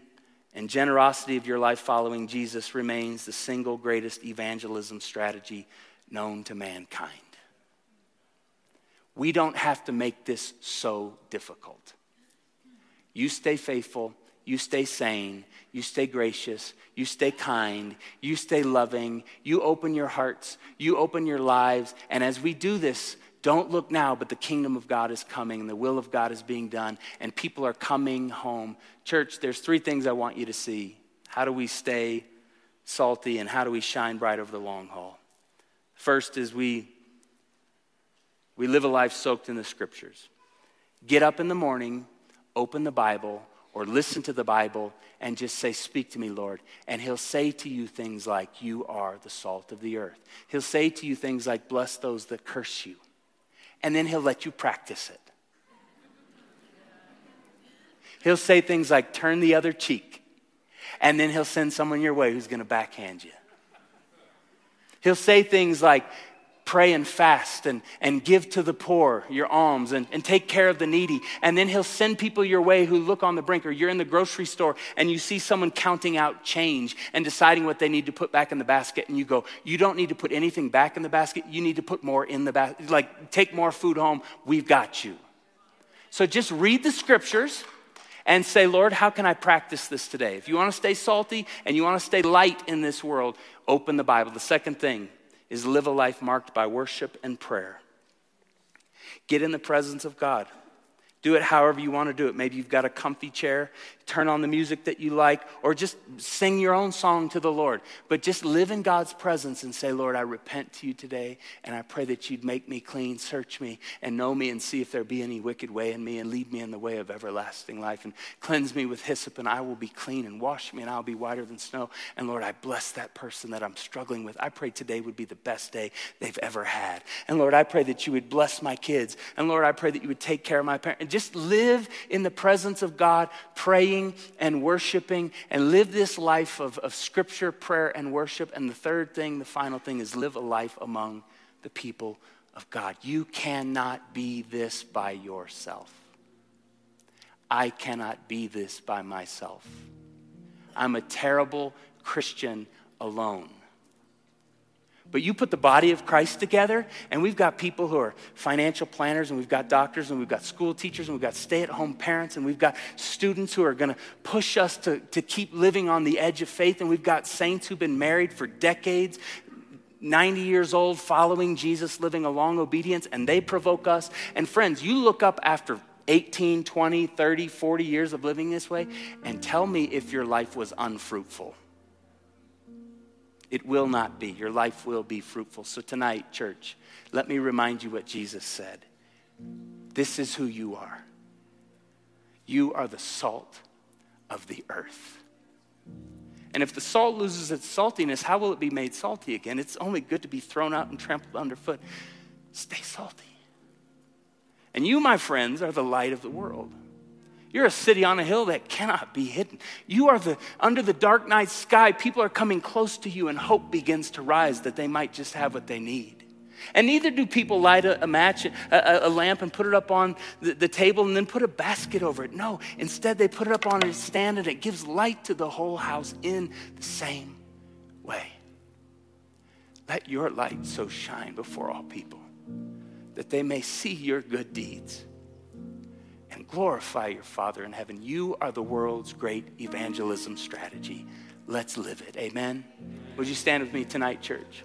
and 0.56 0.70
generosity 0.70 1.36
of 1.36 1.46
your 1.46 1.58
life 1.58 1.78
following 1.78 2.26
Jesus 2.26 2.74
remains 2.74 3.26
the 3.26 3.32
single 3.32 3.76
greatest 3.76 4.24
evangelism 4.24 5.02
strategy 5.02 5.68
known 6.10 6.44
to 6.44 6.54
mankind. 6.54 7.12
We 9.14 9.32
don't 9.32 9.56
have 9.56 9.84
to 9.84 9.92
make 9.92 10.24
this 10.24 10.54
so 10.62 11.18
difficult. 11.28 11.92
You 13.12 13.28
stay 13.28 13.56
faithful, 13.56 14.14
you 14.46 14.56
stay 14.56 14.86
sane, 14.86 15.44
you 15.72 15.82
stay 15.82 16.06
gracious, 16.06 16.72
you 16.94 17.04
stay 17.04 17.32
kind, 17.32 17.94
you 18.22 18.34
stay 18.34 18.62
loving, 18.62 19.24
you 19.42 19.60
open 19.60 19.94
your 19.94 20.08
hearts, 20.08 20.56
you 20.78 20.96
open 20.96 21.26
your 21.26 21.38
lives, 21.38 21.94
and 22.08 22.24
as 22.24 22.40
we 22.40 22.54
do 22.54 22.78
this, 22.78 23.18
don't 23.46 23.70
look 23.70 23.92
now, 23.92 24.16
but 24.16 24.28
the 24.28 24.34
kingdom 24.34 24.74
of 24.74 24.88
God 24.88 25.12
is 25.12 25.22
coming 25.22 25.60
and 25.60 25.70
the 25.70 25.76
will 25.76 25.98
of 25.98 26.10
God 26.10 26.32
is 26.32 26.42
being 26.42 26.66
done, 26.68 26.98
and 27.20 27.32
people 27.32 27.64
are 27.64 27.72
coming 27.72 28.28
home. 28.28 28.76
Church, 29.04 29.38
there's 29.38 29.60
three 29.60 29.78
things 29.78 30.08
I 30.08 30.12
want 30.12 30.36
you 30.36 30.46
to 30.46 30.52
see. 30.52 30.98
How 31.28 31.44
do 31.44 31.52
we 31.52 31.68
stay 31.68 32.24
salty, 32.84 33.38
and 33.38 33.48
how 33.48 33.62
do 33.62 33.70
we 33.70 33.80
shine 33.80 34.18
bright 34.18 34.40
over 34.40 34.50
the 34.50 34.58
long 34.58 34.88
haul? 34.88 35.20
First 35.94 36.36
is 36.36 36.52
we, 36.52 36.88
we 38.56 38.66
live 38.66 38.82
a 38.82 38.88
life 38.88 39.12
soaked 39.12 39.48
in 39.48 39.54
the 39.54 39.62
scriptures. 39.62 40.28
Get 41.06 41.22
up 41.22 41.38
in 41.38 41.46
the 41.46 41.54
morning, 41.54 42.04
open 42.56 42.82
the 42.82 42.90
Bible, 42.90 43.46
or 43.72 43.86
listen 43.86 44.24
to 44.24 44.32
the 44.32 44.42
Bible 44.42 44.92
and 45.20 45.36
just 45.36 45.54
say, 45.54 45.70
Speak 45.70 46.10
to 46.10 46.18
me, 46.18 46.30
Lord. 46.30 46.62
And 46.88 47.00
He'll 47.00 47.16
say 47.16 47.52
to 47.52 47.68
you 47.68 47.86
things 47.86 48.26
like, 48.26 48.60
You 48.60 48.84
are 48.86 49.18
the 49.22 49.30
salt 49.30 49.70
of 49.70 49.80
the 49.80 49.98
earth. 49.98 50.18
He'll 50.48 50.60
say 50.60 50.90
to 50.90 51.06
you 51.06 51.14
things 51.14 51.46
like, 51.46 51.68
Bless 51.68 51.96
those 51.96 52.24
that 52.26 52.44
curse 52.44 52.84
you 52.84 52.96
and 53.86 53.94
then 53.94 54.04
he'll 54.04 54.20
let 54.20 54.44
you 54.44 54.50
practice 54.50 55.10
it. 55.10 55.20
He'll 58.24 58.36
say 58.36 58.60
things 58.60 58.90
like, 58.90 59.12
turn 59.12 59.38
the 59.38 59.54
other 59.54 59.72
cheek, 59.72 60.24
and 61.00 61.20
then 61.20 61.30
he'll 61.30 61.44
send 61.44 61.72
someone 61.72 62.00
your 62.00 62.12
way 62.12 62.32
who's 62.32 62.48
going 62.48 62.58
to 62.58 62.64
backhand 62.64 63.22
you. 63.22 63.30
He'll 65.02 65.14
say 65.14 65.44
things 65.44 65.80
like, 65.80 66.04
pray 66.66 66.92
and 66.92 67.06
fast 67.06 67.64
and, 67.64 67.80
and 68.00 68.22
give 68.22 68.50
to 68.50 68.62
the 68.62 68.74
poor 68.74 69.24
your 69.30 69.46
alms 69.46 69.92
and, 69.92 70.06
and 70.12 70.22
take 70.22 70.48
care 70.48 70.68
of 70.68 70.78
the 70.78 70.86
needy. 70.86 71.20
And 71.40 71.56
then 71.56 71.68
He'll 71.68 71.84
send 71.84 72.18
people 72.18 72.44
your 72.44 72.60
way 72.60 72.84
who 72.84 72.98
look 72.98 73.22
on 73.22 73.36
the 73.36 73.40
brink, 73.40 73.64
or 73.64 73.70
you're 73.70 73.88
in 73.88 73.96
the 73.96 74.04
grocery 74.04 74.44
store 74.44 74.76
and 74.96 75.10
you 75.10 75.18
see 75.18 75.38
someone 75.38 75.70
counting 75.70 76.18
out 76.18 76.44
change 76.44 76.96
and 77.14 77.24
deciding 77.24 77.64
what 77.64 77.78
they 77.78 77.88
need 77.88 78.06
to 78.06 78.12
put 78.12 78.32
back 78.32 78.52
in 78.52 78.58
the 78.58 78.64
basket. 78.64 79.08
And 79.08 79.16
you 79.16 79.24
go, 79.24 79.44
You 79.64 79.78
don't 79.78 79.96
need 79.96 80.10
to 80.10 80.14
put 80.14 80.32
anything 80.32 80.68
back 80.68 80.96
in 80.98 81.02
the 81.02 81.08
basket. 81.08 81.44
You 81.48 81.62
need 81.62 81.76
to 81.76 81.82
put 81.82 82.02
more 82.02 82.26
in 82.26 82.44
the 82.44 82.52
basket. 82.52 82.90
Like, 82.90 83.30
take 83.30 83.54
more 83.54 83.72
food 83.72 83.96
home. 83.96 84.20
We've 84.44 84.66
got 84.66 85.04
you. 85.04 85.16
So 86.10 86.26
just 86.26 86.50
read 86.50 86.82
the 86.82 86.92
scriptures 86.92 87.64
and 88.26 88.44
say, 88.44 88.66
Lord, 88.66 88.92
how 88.92 89.10
can 89.10 89.24
I 89.24 89.34
practice 89.34 89.86
this 89.86 90.08
today? 90.08 90.36
If 90.36 90.48
you 90.48 90.56
want 90.56 90.72
to 90.72 90.76
stay 90.76 90.94
salty 90.94 91.46
and 91.64 91.76
you 91.76 91.84
want 91.84 92.00
to 92.00 92.04
stay 92.04 92.22
light 92.22 92.68
in 92.68 92.80
this 92.80 93.04
world, 93.04 93.36
open 93.68 93.96
the 93.96 94.04
Bible. 94.04 94.32
The 94.32 94.40
second 94.40 94.80
thing 94.80 95.08
is 95.50 95.64
live 95.64 95.86
a 95.86 95.90
life 95.90 96.22
marked 96.22 96.54
by 96.54 96.66
worship 96.66 97.18
and 97.22 97.38
prayer. 97.38 97.80
Get 99.26 99.42
in 99.42 99.52
the 99.52 99.58
presence 99.58 100.04
of 100.04 100.16
God. 100.18 100.46
Do 101.22 101.34
it 101.34 101.42
however 101.42 101.80
you 101.80 101.90
want 101.90 102.08
to 102.08 102.14
do 102.14 102.28
it. 102.28 102.36
Maybe 102.36 102.56
you've 102.56 102.68
got 102.68 102.84
a 102.84 102.88
comfy 102.88 103.30
chair, 103.30 103.70
turn 104.06 104.28
on 104.28 104.40
the 104.40 104.48
music 104.48 104.84
that 104.84 105.00
you 105.00 105.10
like, 105.10 105.42
or 105.62 105.74
just 105.74 105.96
sing 106.16 106.60
your 106.60 106.74
own 106.74 106.92
song 106.92 107.28
to 107.30 107.40
the 107.40 107.50
Lord. 107.50 107.80
But 108.08 108.22
just 108.22 108.44
live 108.44 108.70
in 108.70 108.82
God's 108.82 109.12
presence 109.12 109.64
and 109.64 109.74
say, 109.74 109.92
Lord, 109.92 110.14
I 110.14 110.20
repent 110.20 110.72
to 110.74 110.86
you 110.86 110.94
today, 110.94 111.38
and 111.64 111.74
I 111.74 111.82
pray 111.82 112.04
that 112.06 112.30
you'd 112.30 112.44
make 112.44 112.68
me 112.68 112.78
clean, 112.78 113.18
search 113.18 113.60
me, 113.60 113.80
and 114.02 114.16
know 114.16 114.32
me, 114.32 114.50
and 114.50 114.62
see 114.62 114.80
if 114.80 114.92
there 114.92 115.02
be 115.02 115.22
any 115.22 115.40
wicked 115.40 115.70
way 115.70 115.92
in 115.92 116.04
me, 116.04 116.20
and 116.20 116.30
lead 116.30 116.52
me 116.52 116.60
in 116.60 116.70
the 116.70 116.78
way 116.78 116.98
of 116.98 117.10
everlasting 117.10 117.80
life, 117.80 118.04
and 118.04 118.14
cleanse 118.40 118.74
me 118.74 118.86
with 118.86 119.02
hyssop, 119.02 119.38
and 119.38 119.48
I 119.48 119.60
will 119.60 119.74
be 119.74 119.88
clean, 119.88 120.24
and 120.24 120.40
wash 120.40 120.72
me, 120.72 120.82
and 120.82 120.90
I'll 120.90 121.02
be 121.02 121.16
whiter 121.16 121.44
than 121.44 121.58
snow. 121.58 121.90
And 122.16 122.28
Lord, 122.28 122.44
I 122.44 122.52
bless 122.52 122.92
that 122.92 123.14
person 123.14 123.50
that 123.50 123.62
I'm 123.64 123.76
struggling 123.76 124.22
with. 124.22 124.36
I 124.38 124.50
pray 124.50 124.70
today 124.70 125.00
would 125.00 125.16
be 125.16 125.24
the 125.24 125.34
best 125.34 125.72
day 125.72 125.90
they've 126.20 126.38
ever 126.38 126.62
had. 126.62 127.02
And 127.26 127.38
Lord, 127.38 127.54
I 127.54 127.64
pray 127.64 127.82
that 127.82 128.06
you 128.06 128.12
would 128.12 128.30
bless 128.30 128.62
my 128.62 128.76
kids. 128.76 129.16
And 129.36 129.48
Lord, 129.48 129.64
I 129.64 129.72
pray 129.72 129.90
that 129.90 130.02
you 130.02 130.08
would 130.08 130.20
take 130.20 130.44
care 130.44 130.60
of 130.60 130.64
my 130.64 130.78
parents. 130.78 131.00
And 131.00 131.10
just 131.10 131.34
live 131.34 131.88
in 132.08 132.22
the 132.22 132.30
presence 132.30 132.82
of 132.82 132.96
God, 132.96 133.30
praying 133.56 133.95
praying 133.96 134.14
and 134.38 134.62
worshiping 134.62 135.32
and 135.50 135.70
live 135.70 135.92
this 135.92 136.18
life 136.18 136.60
of, 136.60 136.78
of 136.78 136.94
scripture, 136.94 137.52
prayer, 137.52 137.96
and 137.96 138.12
worship. 138.12 138.52
And 138.54 138.68
the 138.68 138.74
third 138.74 139.14
thing, 139.14 139.38
the 139.38 139.44
final 139.44 139.78
thing, 139.78 140.00
is 140.00 140.14
live 140.14 140.36
a 140.36 140.40
life 140.40 140.76
among 140.80 141.22
the 141.62 141.70
people 141.70 142.18
of 142.54 142.68
God. 142.70 142.96
You 143.02 143.24
cannot 143.24 144.14
be 144.14 144.42
this 144.42 144.82
by 144.82 145.12
yourself. 145.12 145.92
I 147.50 147.70
cannot 147.70 148.28
be 148.28 148.48
this 148.48 148.80
by 148.80 149.02
myself. 149.02 149.66
I'm 150.74 150.96
a 150.96 151.00
terrible 151.00 151.72
Christian 152.02 152.66
alone. 153.00 153.48
But 155.12 155.22
you 155.22 155.34
put 155.34 155.50
the 155.50 155.56
body 155.56 155.92
of 155.92 156.04
Christ 156.04 156.40
together, 156.40 156.86
and 157.10 157.22
we've 157.22 157.36
got 157.36 157.58
people 157.58 157.88
who 157.88 157.96
are 157.96 158.14
financial 158.34 158.86
planners, 158.86 159.30
and 159.30 159.38
we've 159.38 159.48
got 159.48 159.68
doctors, 159.68 160.10
and 160.10 160.18
we've 160.18 160.28
got 160.28 160.42
school 160.42 160.74
teachers, 160.74 161.08
and 161.08 161.14
we've 161.14 161.22
got 161.22 161.34
stay 161.34 161.62
at 161.62 161.68
home 161.68 161.94
parents, 161.94 162.36
and 162.36 162.44
we've 162.44 162.58
got 162.58 162.76
students 162.96 163.54
who 163.54 163.64
are 163.64 163.74
going 163.74 163.90
to 163.90 163.96
push 164.24 164.56
us 164.56 164.76
to, 164.78 164.98
to 164.98 165.22
keep 165.22 165.54
living 165.54 165.88
on 165.88 166.04
the 166.04 166.18
edge 166.18 166.42
of 166.42 166.48
faith, 166.48 166.80
and 166.80 166.90
we've 166.90 167.02
got 167.02 167.26
saints 167.26 167.66
who've 167.66 167.78
been 167.78 167.98
married 167.98 168.32
for 168.32 168.46
decades. 168.46 169.18
90 170.00 170.40
years 170.42 170.74
old, 170.74 170.98
following 170.98 171.56
Jesus, 171.56 172.00
living 172.00 172.24
a 172.24 172.30
long 172.30 172.58
obedience, 172.58 173.08
and 173.10 173.28
they 173.28 173.40
provoke 173.40 173.86
us. 173.86 174.10
And 174.34 174.48
friends, 174.48 174.82
you 174.82 174.98
look 174.98 175.22
up 175.22 175.40
after 175.42 175.80
18, 176.08 176.64
20, 176.64 177.06
30, 177.06 177.48
40 177.48 177.84
years 177.84 178.12
of 178.12 178.24
living 178.24 178.50
this 178.50 178.68
way, 178.68 178.86
and 179.24 179.42
tell 179.42 179.66
me 179.66 179.84
if 179.84 180.12
your 180.12 180.24
life 180.24 180.56
was 180.56 180.72
unfruitful. 180.76 181.54
It 183.50 183.64
will 183.66 183.86
not 183.86 184.18
be. 184.18 184.30
Your 184.32 184.50
life 184.50 184.86
will 184.86 185.02
be 185.02 185.20
fruitful. 185.20 185.64
So 185.64 185.80
tonight, 185.80 186.32
church, 186.32 186.76
let 187.12 187.28
me 187.28 187.38
remind 187.38 187.82
you 187.82 187.90
what 187.90 188.06
Jesus 188.06 188.44
said. 188.44 188.84
This 189.94 190.18
is 190.18 190.34
who 190.34 190.44
you 190.44 190.76
are. 190.76 191.02
You 192.44 192.74
are 192.74 192.88
the 192.88 192.98
salt 192.98 193.60
of 194.28 194.46
the 194.46 194.64
earth. 194.68 195.22
And 196.54 196.62
if 196.62 196.72
the 196.72 196.80
salt 196.80 197.16
loses 197.16 197.50
its 197.50 197.66
saltiness, 197.66 198.22
how 198.22 198.38
will 198.38 198.52
it 198.52 198.60
be 198.60 198.70
made 198.70 198.94
salty 198.94 199.34
again? 199.34 199.58
It's 199.58 199.76
only 199.76 200.00
good 200.00 200.22
to 200.22 200.28
be 200.28 200.40
thrown 200.40 200.72
out 200.72 200.88
and 200.88 200.98
trampled 200.98 201.36
underfoot. 201.36 201.80
Stay 202.52 202.80
salty. 202.82 203.24
And 204.74 204.86
you, 204.86 205.00
my 205.00 205.16
friends, 205.16 205.62
are 205.62 205.72
the 205.72 205.84
light 205.84 206.12
of 206.12 206.22
the 206.22 206.30
world. 206.30 206.72
You're 207.56 207.64
a 207.64 207.70
city 207.70 208.04
on 208.04 208.18
a 208.18 208.22
hill 208.22 208.44
that 208.46 208.68
cannot 208.68 209.14
be 209.14 209.24
hidden. 209.24 209.58
You 209.86 210.10
are 210.10 210.18
the 210.18 210.36
under 210.60 210.82
the 210.82 210.92
dark 210.92 211.26
night 211.26 211.48
sky. 211.48 211.90
People 211.90 212.20
are 212.20 212.28
coming 212.28 212.60
close 212.60 212.98
to 212.98 213.08
you, 213.08 213.28
and 213.28 213.38
hope 213.38 213.70
begins 213.70 214.10
to 214.10 214.20
rise 214.20 214.60
that 214.60 214.76
they 214.76 214.86
might 214.86 215.14
just 215.14 215.32
have 215.32 215.54
what 215.54 215.66
they 215.66 215.80
need. 215.80 216.22
And 216.74 216.86
neither 216.86 217.10
do 217.10 217.24
people 217.24 217.58
light 217.58 217.86
a, 217.86 218.04
a 218.04 218.06
match, 218.06 218.44
a, 218.44 219.06
a, 219.06 219.08
lamp, 219.08 219.40
and 219.40 219.50
put 219.50 219.64
it 219.64 219.72
up 219.72 219.90
on 219.90 220.16
the, 220.42 220.52
the, 220.52 220.68
table 220.68 221.06
and 221.06 221.16
then 221.16 221.24
put 221.24 221.42
a 221.42 221.48
basket 221.48 222.02
over 222.02 222.24
it. 222.24 222.34
No, 222.34 222.60
instead 222.76 223.16
they 223.16 223.26
put 223.26 223.46
it 223.46 223.54
up 223.54 223.66
on 223.66 223.82
a 223.84 223.94
stand 223.94 224.36
and 224.36 224.46
it 224.46 224.60
gives 224.60 224.86
light 224.86 225.24
to 225.24 225.32
the 225.32 225.48
whole 225.48 225.78
house 225.78 226.14
in 226.20 226.52
the 226.76 226.82
same 226.82 227.38
way. 228.02 228.32
Let 229.88 230.10
your 230.10 230.28
light 230.28 230.66
so 230.66 230.88
shine 230.88 231.34
before 231.34 231.70
all 231.70 231.84
people 231.84 232.20
that 233.14 233.30
they 233.30 233.42
may 233.42 233.62
see 233.62 233.94
your 233.94 234.20
good 234.20 234.52
deeds 234.52 235.06
glorify 236.48 237.08
your 237.08 237.22
Father 237.22 237.64
in 237.64 237.72
heaven. 237.72 238.02
You 238.02 238.36
are 238.40 238.52
the 238.52 238.62
world's 238.62 239.12
great 239.12 239.60
evangelism 239.60 240.36
strategy. 240.36 241.06
Let's 241.46 241.76
live 241.76 242.02
it. 242.02 242.16
Amen. 242.16 242.64
Would 243.16 243.28
you 243.28 243.34
stand 243.34 243.62
with 243.62 243.72
me 243.72 243.84
tonight, 243.84 244.20
church? 244.20 244.64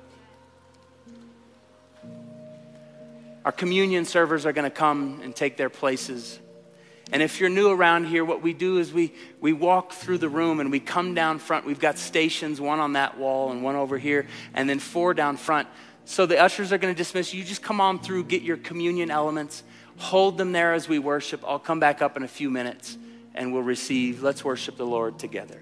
Our 3.45 3.51
communion 3.51 4.05
servers 4.05 4.45
are 4.45 4.53
going 4.53 4.69
to 4.69 4.75
come 4.75 5.21
and 5.23 5.35
take 5.35 5.57
their 5.57 5.69
places. 5.69 6.39
And 7.11 7.21
if 7.21 7.39
you're 7.39 7.49
new 7.49 7.69
around 7.69 8.05
here, 8.05 8.23
what 8.23 8.41
we 8.41 8.53
do 8.53 8.77
is 8.77 8.93
we, 8.93 9.13
we 9.39 9.51
walk 9.51 9.93
through 9.93 10.19
the 10.19 10.29
room 10.29 10.59
and 10.59 10.71
we 10.71 10.79
come 10.79 11.13
down 11.13 11.39
front. 11.39 11.65
We've 11.65 11.79
got 11.79 11.97
stations, 11.97 12.61
one 12.61 12.79
on 12.79 12.93
that 12.93 13.17
wall 13.17 13.51
and 13.51 13.63
one 13.63 13.75
over 13.75 13.97
here, 13.97 14.27
and 14.53 14.69
then 14.69 14.79
four 14.79 15.13
down 15.13 15.37
front. 15.37 15.67
So 16.05 16.25
the 16.25 16.39
ushers 16.39 16.71
are 16.71 16.77
going 16.77 16.93
to 16.93 16.97
dismiss 16.97 17.33
you. 17.33 17.43
Just 17.43 17.61
come 17.61 17.81
on 17.81 17.99
through, 17.99 18.25
get 18.25 18.43
your 18.43 18.57
communion 18.57 19.11
elements. 19.11 19.63
Hold 20.01 20.39
them 20.39 20.51
there 20.51 20.73
as 20.73 20.89
we 20.89 20.97
worship. 20.97 21.43
I'll 21.45 21.59
come 21.59 21.79
back 21.79 22.01
up 22.01 22.17
in 22.17 22.23
a 22.23 22.27
few 22.27 22.49
minutes 22.49 22.97
and 23.35 23.53
we'll 23.53 23.61
receive. 23.61 24.23
Let's 24.23 24.43
worship 24.43 24.75
the 24.75 24.85
Lord 24.85 25.19
together. 25.19 25.61